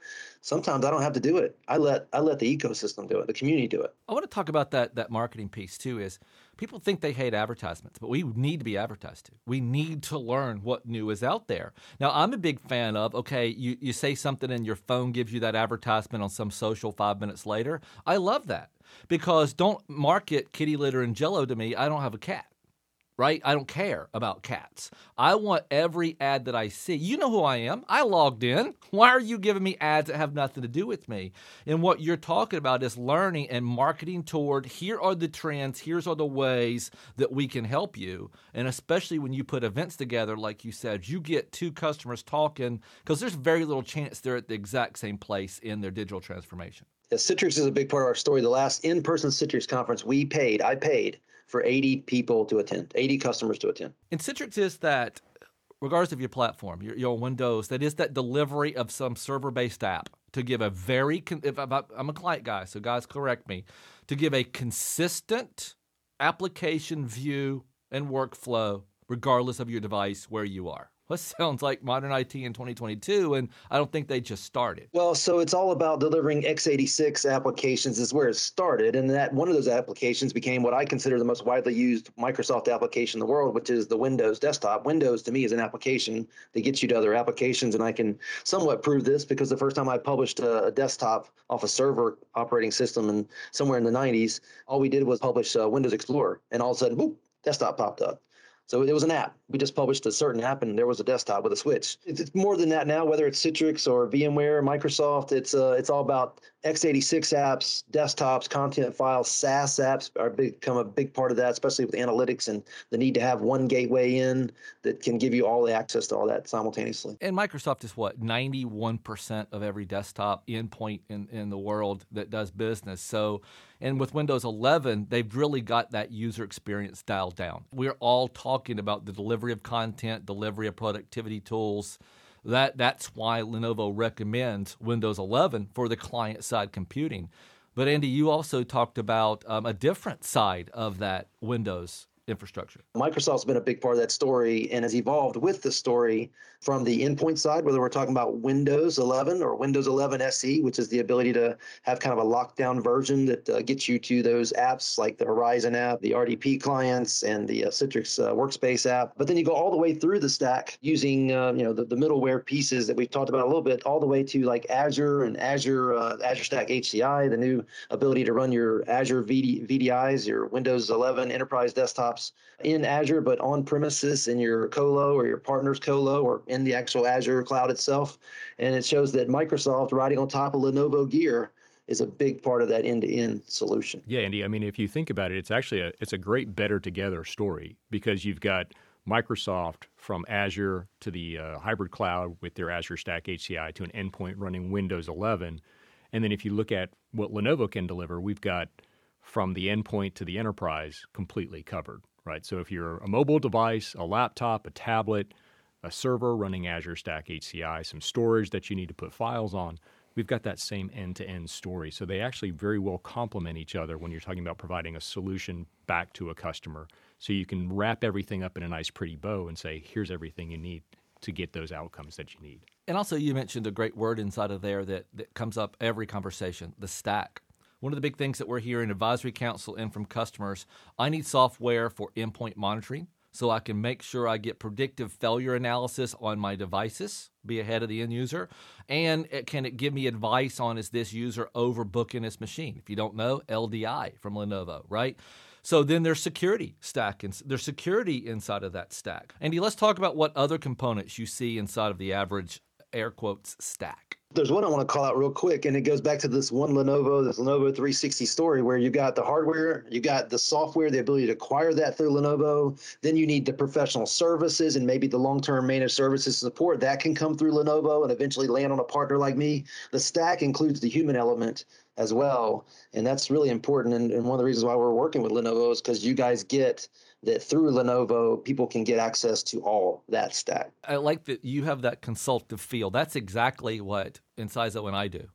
sometimes 0.46 0.84
I 0.84 0.92
don't 0.92 1.02
have 1.02 1.12
to 1.14 1.20
do 1.20 1.38
it. 1.38 1.58
I 1.66 1.76
let 1.76 2.06
I 2.12 2.20
let 2.20 2.38
the 2.38 2.56
ecosystem 2.56 3.08
do 3.08 3.18
it, 3.18 3.26
the 3.26 3.32
community 3.32 3.66
do 3.66 3.82
it. 3.82 3.92
I 4.08 4.12
want 4.12 4.22
to 4.22 4.32
talk 4.32 4.48
about 4.48 4.70
that 4.70 4.94
that 4.94 5.10
marketing 5.10 5.48
piece 5.48 5.76
too. 5.76 5.98
Is 5.98 6.20
people 6.56 6.78
think 6.78 7.00
they 7.00 7.12
hate 7.12 7.34
advertisements, 7.34 7.98
but 7.98 8.08
we 8.08 8.22
need 8.22 8.60
to 8.60 8.64
be 8.64 8.78
advertised 8.78 9.26
to. 9.26 9.32
We 9.44 9.60
need 9.60 10.04
to 10.04 10.18
learn 10.18 10.58
what 10.62 10.86
new 10.86 11.10
is 11.10 11.22
out 11.22 11.48
there. 11.48 11.72
Now, 11.98 12.12
I'm 12.14 12.32
a 12.32 12.38
big 12.38 12.60
fan 12.60 12.96
of 12.96 13.14
okay, 13.14 13.48
you 13.48 13.76
you 13.80 13.92
say 13.92 14.14
something 14.14 14.50
and 14.50 14.64
your 14.64 14.76
phone 14.76 15.10
gives 15.10 15.32
you 15.32 15.40
that 15.40 15.56
advertisement 15.56 16.22
on 16.22 16.30
some 16.30 16.52
social 16.52 16.92
five 16.92 17.20
minutes 17.20 17.44
later. 17.44 17.80
I 18.06 18.16
love 18.16 18.46
that 18.46 18.70
because 19.08 19.52
don't 19.52 19.82
market 19.88 20.52
kitty 20.52 20.76
litter 20.76 21.02
and 21.02 21.16
Jello 21.16 21.44
to 21.44 21.56
me. 21.56 21.74
I 21.74 21.88
don't 21.88 22.02
have 22.02 22.14
a 22.14 22.18
cat 22.18 22.46
right? 23.16 23.40
I 23.44 23.54
don't 23.54 23.68
care 23.68 24.08
about 24.12 24.42
cats. 24.42 24.90
I 25.16 25.34
want 25.36 25.64
every 25.70 26.16
ad 26.20 26.44
that 26.46 26.54
I 26.54 26.68
see. 26.68 26.94
You 26.94 27.16
know 27.16 27.30
who 27.30 27.42
I 27.42 27.56
am. 27.56 27.84
I 27.88 28.02
logged 28.02 28.44
in. 28.44 28.74
Why 28.90 29.08
are 29.08 29.20
you 29.20 29.38
giving 29.38 29.62
me 29.62 29.76
ads 29.80 30.08
that 30.08 30.16
have 30.16 30.34
nothing 30.34 30.62
to 30.62 30.68
do 30.68 30.86
with 30.86 31.08
me? 31.08 31.32
And 31.66 31.82
what 31.82 32.00
you're 32.00 32.16
talking 32.16 32.58
about 32.58 32.82
is 32.82 32.96
learning 32.96 33.48
and 33.50 33.64
marketing 33.64 34.22
toward 34.22 34.66
here 34.66 35.00
are 35.00 35.14
the 35.14 35.28
trends, 35.28 35.80
here's 35.80 36.06
are 36.06 36.14
the 36.14 36.26
ways 36.26 36.90
that 37.16 37.32
we 37.32 37.48
can 37.48 37.64
help 37.64 37.96
you. 37.96 38.30
And 38.54 38.68
especially 38.68 39.18
when 39.18 39.32
you 39.32 39.44
put 39.44 39.64
events 39.64 39.96
together, 39.96 40.36
like 40.36 40.64
you 40.64 40.72
said, 40.72 41.08
you 41.08 41.20
get 41.20 41.52
two 41.52 41.72
customers 41.72 42.22
talking 42.22 42.82
because 43.04 43.20
there's 43.20 43.34
very 43.34 43.64
little 43.64 43.82
chance 43.82 44.20
they're 44.20 44.36
at 44.36 44.48
the 44.48 44.54
exact 44.54 44.98
same 44.98 45.18
place 45.18 45.58
in 45.58 45.80
their 45.80 45.90
digital 45.90 46.20
transformation. 46.20 46.86
Yeah, 47.10 47.18
Citrix 47.18 47.58
is 47.58 47.66
a 47.66 47.70
big 47.70 47.88
part 47.88 48.02
of 48.02 48.08
our 48.08 48.14
story. 48.14 48.40
The 48.40 48.48
last 48.48 48.84
in-person 48.84 49.30
Citrix 49.30 49.68
conference, 49.68 50.04
we 50.04 50.24
paid, 50.24 50.60
I 50.60 50.74
paid 50.74 51.20
for 51.46 51.62
80 51.64 52.02
people 52.02 52.44
to 52.46 52.58
attend, 52.58 52.92
80 52.94 53.18
customers 53.18 53.58
to 53.60 53.68
attend. 53.68 53.94
And 54.10 54.20
Citrix 54.20 54.58
is 54.58 54.78
that, 54.78 55.20
regardless 55.80 56.12
of 56.12 56.20
your 56.20 56.28
platform, 56.28 56.82
your, 56.82 56.96
your 56.96 57.18
Windows, 57.18 57.68
that 57.68 57.82
is 57.82 57.94
that 57.94 58.14
delivery 58.14 58.74
of 58.74 58.90
some 58.90 59.16
server-based 59.16 59.84
app 59.84 60.10
to 60.32 60.42
give 60.42 60.60
a 60.60 60.70
very, 60.70 61.22
if 61.42 61.58
I'm 61.58 62.10
a 62.10 62.12
client 62.12 62.44
guy, 62.44 62.64
so 62.64 62.80
guys 62.80 63.06
correct 63.06 63.48
me, 63.48 63.64
to 64.08 64.16
give 64.16 64.34
a 64.34 64.44
consistent 64.44 65.74
application 66.20 67.06
view 67.06 67.64
and 67.90 68.08
workflow 68.08 68.82
regardless 69.08 69.60
of 69.60 69.70
your 69.70 69.80
device 69.80 70.24
where 70.24 70.44
you 70.44 70.68
are. 70.68 70.90
That 71.08 71.18
sounds 71.18 71.62
like 71.62 71.84
modern 71.84 72.10
IT 72.10 72.34
in 72.34 72.52
2022, 72.52 73.34
and 73.34 73.48
I 73.70 73.76
don't 73.76 73.92
think 73.92 74.08
they 74.08 74.20
just 74.20 74.44
started. 74.44 74.88
Well, 74.92 75.14
so 75.14 75.38
it's 75.38 75.54
all 75.54 75.70
about 75.70 76.00
delivering 76.00 76.42
x86 76.42 77.32
applications 77.32 78.00
is 78.00 78.12
where 78.12 78.28
it 78.28 78.34
started, 78.34 78.96
and 78.96 79.08
that 79.10 79.32
one 79.32 79.48
of 79.48 79.54
those 79.54 79.68
applications 79.68 80.32
became 80.32 80.64
what 80.64 80.74
I 80.74 80.84
consider 80.84 81.18
the 81.20 81.24
most 81.24 81.44
widely 81.46 81.74
used 81.74 82.10
Microsoft 82.16 82.72
application 82.72 83.18
in 83.18 83.26
the 83.26 83.30
world, 83.30 83.54
which 83.54 83.70
is 83.70 83.86
the 83.86 83.96
Windows 83.96 84.40
desktop. 84.40 84.84
Windows 84.84 85.22
to 85.22 85.32
me 85.32 85.44
is 85.44 85.52
an 85.52 85.60
application 85.60 86.26
that 86.54 86.62
gets 86.62 86.82
you 86.82 86.88
to 86.88 86.98
other 86.98 87.14
applications, 87.14 87.76
and 87.76 87.84
I 87.84 87.92
can 87.92 88.18
somewhat 88.42 88.82
prove 88.82 89.04
this 89.04 89.24
because 89.24 89.48
the 89.48 89.56
first 89.56 89.76
time 89.76 89.88
I 89.88 89.98
published 89.98 90.40
a, 90.40 90.72
desktop 90.74 91.28
off 91.48 91.62
a 91.62 91.68
server 91.68 92.18
operating 92.34 92.72
system 92.72 93.08
and 93.08 93.28
somewhere 93.52 93.78
in 93.78 93.84
the 93.84 93.90
90s, 93.92 94.40
all 94.66 94.80
we 94.80 94.88
did 94.88 95.04
was 95.04 95.20
publish 95.20 95.54
uh, 95.54 95.68
Windows 95.68 95.92
Explorer, 95.92 96.40
and 96.50 96.60
all 96.60 96.72
of 96.72 96.76
a 96.76 96.80
sudden, 96.80 96.98
whoop, 96.98 97.16
desktop 97.44 97.78
popped 97.78 98.02
up. 98.02 98.20
So 98.66 98.82
it 98.82 98.92
was 98.92 99.04
an 99.04 99.12
app. 99.12 99.36
We 99.48 99.58
just 99.58 99.76
published 99.76 100.06
a 100.06 100.12
certain 100.12 100.42
app, 100.42 100.62
and 100.62 100.76
there 100.76 100.86
was 100.86 100.98
a 100.98 101.04
desktop 101.04 101.44
with 101.44 101.52
a 101.52 101.56
switch. 101.56 101.98
It's 102.04 102.34
more 102.34 102.56
than 102.56 102.68
that 102.70 102.86
now. 102.86 103.04
Whether 103.04 103.26
it's 103.26 103.40
Citrix 103.40 103.90
or 103.90 104.08
VMware, 104.08 104.58
or 104.58 104.62
Microsoft, 104.62 105.32
it's 105.32 105.54
uh, 105.54 105.76
it's 105.78 105.88
all 105.88 106.00
about 106.00 106.40
x86 106.66 107.32
apps, 107.32 107.84
desktops, 107.92 108.50
content 108.50 108.94
files, 108.94 109.30
SaaS 109.30 109.76
apps 109.76 110.10
are 110.18 110.30
become 110.30 110.76
a 110.76 110.84
big 110.84 111.14
part 111.14 111.30
of 111.30 111.36
that, 111.36 111.52
especially 111.52 111.84
with 111.84 111.94
analytics 111.94 112.48
and 112.48 112.62
the 112.90 112.98
need 112.98 113.14
to 113.14 113.20
have 113.20 113.40
one 113.40 113.68
gateway 113.68 114.16
in 114.16 114.50
that 114.82 115.00
can 115.00 115.16
give 115.16 115.32
you 115.32 115.46
all 115.46 115.64
the 115.64 115.72
access 115.72 116.08
to 116.08 116.16
all 116.16 116.26
that 116.26 116.48
simultaneously. 116.48 117.16
And 117.20 117.36
Microsoft 117.36 117.84
is 117.84 117.96
what, 117.96 118.20
91% 118.20 119.46
of 119.52 119.62
every 119.62 119.84
desktop 119.84 120.46
endpoint 120.48 121.00
in, 121.08 121.28
in 121.30 121.50
the 121.50 121.58
world 121.58 122.04
that 122.10 122.30
does 122.30 122.50
business. 122.50 123.00
So, 123.00 123.42
and 123.80 124.00
with 124.00 124.12
Windows 124.12 124.44
11, 124.44 125.06
they've 125.10 125.36
really 125.36 125.60
got 125.60 125.92
that 125.92 126.10
user 126.10 126.42
experience 126.42 127.02
dialed 127.02 127.36
down. 127.36 127.64
We're 127.72 127.96
all 128.00 128.26
talking 128.26 128.78
about 128.78 129.04
the 129.04 129.12
delivery 129.36 129.52
of 129.52 129.62
content, 129.62 130.24
delivery 130.24 130.66
of 130.66 130.76
productivity 130.76 131.40
tools 131.40 131.98
that 132.46 132.76
that's 132.78 133.14
why 133.14 133.40
Lenovo 133.40 133.92
recommends 133.92 134.76
Windows 134.80 135.18
11 135.18 135.68
for 135.74 135.88
the 135.88 135.96
client 135.96 136.44
side 136.44 136.72
computing. 136.72 137.28
But 137.74 137.88
Andy, 137.88 138.06
you 138.06 138.30
also 138.30 138.62
talked 138.62 138.98
about 138.98 139.44
um, 139.48 139.66
a 139.66 139.72
different 139.72 140.24
side 140.24 140.70
of 140.72 140.98
that 140.98 141.26
Windows 141.40 142.06
infrastructure. 142.28 142.80
Microsoft's 142.96 143.44
been 143.44 143.56
a 143.56 143.60
big 143.60 143.80
part 143.80 143.94
of 143.94 144.00
that 144.00 144.10
story 144.10 144.70
and 144.72 144.84
has 144.84 144.94
evolved 144.94 145.36
with 145.36 145.62
the 145.62 145.70
story 145.70 146.30
from 146.60 146.82
the 146.82 147.04
endpoint 147.04 147.38
side, 147.38 147.64
whether 147.64 147.80
we're 147.80 147.88
talking 147.88 148.12
about 148.12 148.38
Windows 148.38 148.98
11 148.98 149.42
or 149.42 149.54
Windows 149.54 149.86
11 149.86 150.20
SE, 150.22 150.62
which 150.62 150.78
is 150.78 150.88
the 150.88 150.98
ability 150.98 151.32
to 151.32 151.56
have 151.82 152.00
kind 152.00 152.18
of 152.18 152.24
a 152.24 152.28
lockdown 152.28 152.82
version 152.82 153.26
that 153.26 153.48
uh, 153.48 153.62
gets 153.62 153.88
you 153.88 153.98
to 153.98 154.22
those 154.22 154.52
apps 154.54 154.98
like 154.98 155.18
the 155.18 155.24
Horizon 155.24 155.74
app, 155.74 156.00
the 156.00 156.12
RDP 156.12 156.60
clients, 156.60 157.22
and 157.22 157.46
the 157.46 157.66
uh, 157.66 157.68
Citrix 157.68 158.18
uh, 158.18 158.32
Workspace 158.32 158.90
app. 158.90 159.12
But 159.16 159.28
then 159.28 159.36
you 159.36 159.44
go 159.44 159.52
all 159.52 159.70
the 159.70 159.76
way 159.76 159.94
through 159.94 160.20
the 160.20 160.28
stack 160.28 160.78
using 160.80 161.32
uh, 161.32 161.52
you 161.52 161.62
know 161.62 161.72
the, 161.72 161.84
the 161.84 161.96
middleware 161.96 162.44
pieces 162.44 162.86
that 162.86 162.96
we've 162.96 163.10
talked 163.10 163.28
about 163.28 163.42
a 163.42 163.46
little 163.46 163.62
bit, 163.62 163.84
all 163.84 164.00
the 164.00 164.06
way 164.06 164.22
to 164.24 164.42
like 164.44 164.66
Azure 164.70 165.24
and 165.24 165.36
Azure 165.38 165.94
uh, 165.94 166.16
Azure 166.24 166.44
Stack 166.44 166.68
HCI, 166.68 167.30
the 167.30 167.36
new 167.36 167.64
ability 167.90 168.24
to 168.24 168.32
run 168.32 168.50
your 168.50 168.82
Azure 168.88 169.22
VD, 169.22 169.68
VDIs, 169.68 170.26
your 170.26 170.46
Windows 170.46 170.90
11 170.90 171.30
enterprise 171.30 171.72
in 172.64 172.84
Azure, 172.84 173.20
but 173.20 173.38
on 173.40 173.64
premises 173.64 174.28
in 174.28 174.38
your 174.38 174.68
colo 174.68 175.14
or 175.14 175.26
your 175.26 175.36
partner's 175.36 175.78
colo 175.78 176.22
or 176.22 176.42
in 176.46 176.64
the 176.64 176.74
actual 176.74 177.06
Azure 177.06 177.42
cloud 177.42 177.70
itself. 177.70 178.18
And 178.58 178.74
it 178.74 178.84
shows 178.84 179.12
that 179.12 179.28
Microsoft 179.28 179.92
riding 179.92 180.18
on 180.18 180.28
top 180.28 180.54
of 180.54 180.62
Lenovo 180.62 181.08
gear 181.08 181.50
is 181.86 182.00
a 182.00 182.06
big 182.06 182.42
part 182.42 182.62
of 182.62 182.68
that 182.68 182.84
end-to-end 182.84 183.42
solution. 183.46 184.02
Yeah, 184.06 184.20
Andy. 184.20 184.44
I 184.44 184.48
mean, 184.48 184.62
if 184.62 184.78
you 184.78 184.88
think 184.88 185.10
about 185.10 185.30
it, 185.30 185.38
it's 185.38 185.50
actually 185.50 185.82
a 185.82 185.92
it's 186.00 186.12
a 186.12 186.18
great 186.18 186.56
better 186.56 186.80
together 186.80 187.24
story 187.24 187.76
because 187.90 188.24
you've 188.24 188.40
got 188.40 188.72
Microsoft 189.08 189.84
from 189.96 190.24
Azure 190.28 190.88
to 191.00 191.10
the 191.10 191.38
uh, 191.38 191.58
hybrid 191.58 191.92
cloud 191.92 192.36
with 192.40 192.54
their 192.54 192.70
Azure 192.70 192.96
Stack 192.96 193.24
HCI 193.24 193.72
to 193.74 193.84
an 193.84 193.90
endpoint 193.94 194.34
running 194.36 194.72
Windows 194.72 195.08
11, 195.08 195.60
and 196.12 196.24
then 196.24 196.32
if 196.32 196.44
you 196.44 196.52
look 196.52 196.72
at 196.72 196.90
what 197.12 197.32
Lenovo 197.32 197.70
can 197.70 197.86
deliver, 197.86 198.20
we've 198.20 198.40
got 198.40 198.68
from 199.26 199.54
the 199.54 199.66
endpoint 199.66 200.14
to 200.14 200.24
the 200.24 200.38
enterprise 200.38 201.04
completely 201.12 201.60
covered, 201.60 202.00
right? 202.24 202.46
So 202.46 202.58
if 202.58 202.70
you're 202.70 202.98
a 202.98 203.08
mobile 203.08 203.40
device, 203.40 203.92
a 203.98 204.04
laptop, 204.04 204.68
a 204.68 204.70
tablet, 204.70 205.34
a 205.82 205.90
server 205.90 206.36
running 206.36 206.68
Azure 206.68 206.94
Stack 206.94 207.26
HCI, 207.26 207.84
some 207.84 208.00
storage 208.00 208.50
that 208.50 208.70
you 208.70 208.76
need 208.76 208.86
to 208.86 208.94
put 208.94 209.12
files 209.12 209.52
on, 209.52 209.80
we've 210.14 210.28
got 210.28 210.44
that 210.44 210.60
same 210.60 210.92
end 210.94 211.16
to 211.16 211.28
end 211.28 211.50
story. 211.50 211.90
So 211.90 212.06
they 212.06 212.20
actually 212.20 212.52
very 212.52 212.78
well 212.78 212.98
complement 212.98 213.58
each 213.58 213.74
other 213.74 213.98
when 213.98 214.12
you're 214.12 214.20
talking 214.20 214.38
about 214.40 214.58
providing 214.58 214.94
a 214.94 215.00
solution 215.00 215.66
back 215.88 216.12
to 216.14 216.30
a 216.30 216.34
customer. 216.34 216.86
So 217.18 217.32
you 217.32 217.46
can 217.46 217.72
wrap 217.72 218.04
everything 218.04 218.44
up 218.44 218.56
in 218.56 218.62
a 218.62 218.68
nice, 218.68 218.90
pretty 218.90 219.16
bow 219.16 219.48
and 219.48 219.58
say, 219.58 219.82
here's 219.84 220.12
everything 220.12 220.52
you 220.52 220.58
need 220.58 220.84
to 221.22 221.32
get 221.32 221.52
those 221.52 221.72
outcomes 221.72 222.14
that 222.16 222.32
you 222.32 222.40
need. 222.40 222.60
And 222.86 222.96
also, 222.96 223.16
you 223.16 223.34
mentioned 223.34 223.66
a 223.66 223.72
great 223.72 223.96
word 223.96 224.20
inside 224.20 224.52
of 224.52 224.62
there 224.62 224.84
that, 224.84 225.06
that 225.14 225.34
comes 225.34 225.58
up 225.58 225.76
every 225.80 226.06
conversation 226.06 226.74
the 226.78 226.86
stack. 226.86 227.42
One 227.86 227.92
of 227.92 227.98
the 227.98 228.00
big 228.00 228.16
things 228.16 228.38
that 228.38 228.48
we're 228.48 228.58
hearing 228.58 228.90
advisory 228.90 229.30
council 229.30 229.76
and 229.76 229.92
from 229.92 230.06
customers, 230.06 230.66
I 230.98 231.08
need 231.08 231.24
software 231.24 231.88
for 231.88 232.10
endpoint 232.16 232.56
monitoring 232.56 233.06
so 233.30 233.48
I 233.48 233.60
can 233.60 233.80
make 233.80 234.02
sure 234.02 234.26
I 234.26 234.38
get 234.38 234.58
predictive 234.58 235.12
failure 235.12 235.54
analysis 235.54 236.12
on 236.20 236.40
my 236.40 236.56
devices, 236.56 237.30
be 237.46 237.60
ahead 237.60 237.84
of 237.84 237.88
the 237.88 238.02
end 238.02 238.12
user, 238.12 238.48
and 238.88 239.28
it, 239.30 239.46
can 239.46 239.64
it 239.64 239.76
give 239.76 239.94
me 239.94 240.08
advice 240.08 240.58
on 240.58 240.78
is 240.78 240.88
this 240.88 241.12
user 241.12 241.48
overbooking 241.54 242.24
his 242.24 242.40
machine? 242.40 242.74
If 242.76 242.90
you 242.90 242.96
don't 242.96 243.14
know, 243.14 243.40
LDI 243.48 244.18
from 244.18 244.34
Lenovo, 244.34 244.82
right? 244.88 245.16
So 245.62 245.84
then 245.84 246.02
there's 246.02 246.20
security 246.20 246.74
stack 246.80 247.22
and 247.22 247.40
there's 247.46 247.62
security 247.62 248.26
inside 248.26 248.64
of 248.64 248.72
that 248.72 248.92
stack. 248.92 249.32
Andy, 249.40 249.60
let's 249.60 249.76
talk 249.76 249.96
about 249.96 250.16
what 250.16 250.36
other 250.36 250.58
components 250.58 251.20
you 251.20 251.26
see 251.26 251.56
inside 251.56 251.92
of 251.92 251.98
the 251.98 252.12
average 252.12 252.60
air 252.92 253.12
quotes 253.12 253.56
stack. 253.60 254.05
There's 254.34 254.52
one 254.52 254.64
I 254.64 254.68
want 254.68 254.86
to 254.86 254.92
call 254.92 255.04
out 255.04 255.16
real 255.16 255.30
quick, 255.30 255.64
and 255.64 255.76
it 255.76 255.82
goes 255.82 256.00
back 256.00 256.18
to 256.18 256.28
this 256.28 256.52
one 256.52 256.72
Lenovo, 256.72 257.24
this 257.24 257.38
Lenovo 257.38 257.74
360 257.74 258.26
story 258.26 258.60
where 258.60 258.76
you 258.76 258.90
got 258.90 259.14
the 259.14 259.22
hardware, 259.22 259.86
you 259.88 260.00
got 260.00 260.28
the 260.28 260.38
software, 260.38 260.90
the 260.90 260.98
ability 260.98 261.26
to 261.26 261.32
acquire 261.32 261.72
that 261.72 261.96
through 261.96 262.10
Lenovo. 262.10 262.78
Then 263.00 263.16
you 263.16 263.26
need 263.26 263.46
the 263.46 263.52
professional 263.52 264.04
services 264.04 264.76
and 264.76 264.86
maybe 264.86 265.06
the 265.06 265.16
long 265.16 265.40
term 265.40 265.66
managed 265.68 265.94
services 265.94 266.36
support 266.36 266.80
that 266.80 267.00
can 267.00 267.14
come 267.14 267.36
through 267.36 267.52
Lenovo 267.52 268.02
and 268.02 268.12
eventually 268.12 268.46
land 268.46 268.72
on 268.72 268.80
a 268.80 268.84
partner 268.84 269.16
like 269.16 269.36
me. 269.36 269.64
The 269.92 270.00
stack 270.00 270.42
includes 270.42 270.80
the 270.80 270.88
human 270.88 271.16
element 271.16 271.64
as 271.96 272.12
well. 272.12 272.66
And 272.92 273.06
that's 273.06 273.30
really 273.30 273.48
important. 273.48 273.94
And, 273.94 274.10
and 274.10 274.24
one 274.24 274.34
of 274.34 274.38
the 274.38 274.44
reasons 274.44 274.64
why 274.64 274.74
we're 274.74 274.92
working 274.92 275.22
with 275.22 275.32
Lenovo 275.32 275.72
is 275.72 275.80
because 275.80 276.04
you 276.04 276.14
guys 276.14 276.42
get 276.42 276.88
that 277.26 277.42
through 277.42 277.70
Lenovo, 277.72 278.42
people 278.42 278.66
can 278.66 278.84
get 278.84 278.98
access 278.98 279.42
to 279.44 279.60
all 279.60 280.02
that 280.08 280.34
stack. 280.34 280.70
I 280.84 280.96
like 280.96 281.24
that 281.26 281.44
you 281.44 281.64
have 281.64 281.82
that 281.82 282.00
consultative 282.00 282.60
feel. 282.60 282.90
That's 282.90 283.16
exactly 283.16 283.80
what 283.80 284.20
Inciso 284.38 284.86
and 284.86 284.96
I 284.96 285.08
do. 285.08 285.28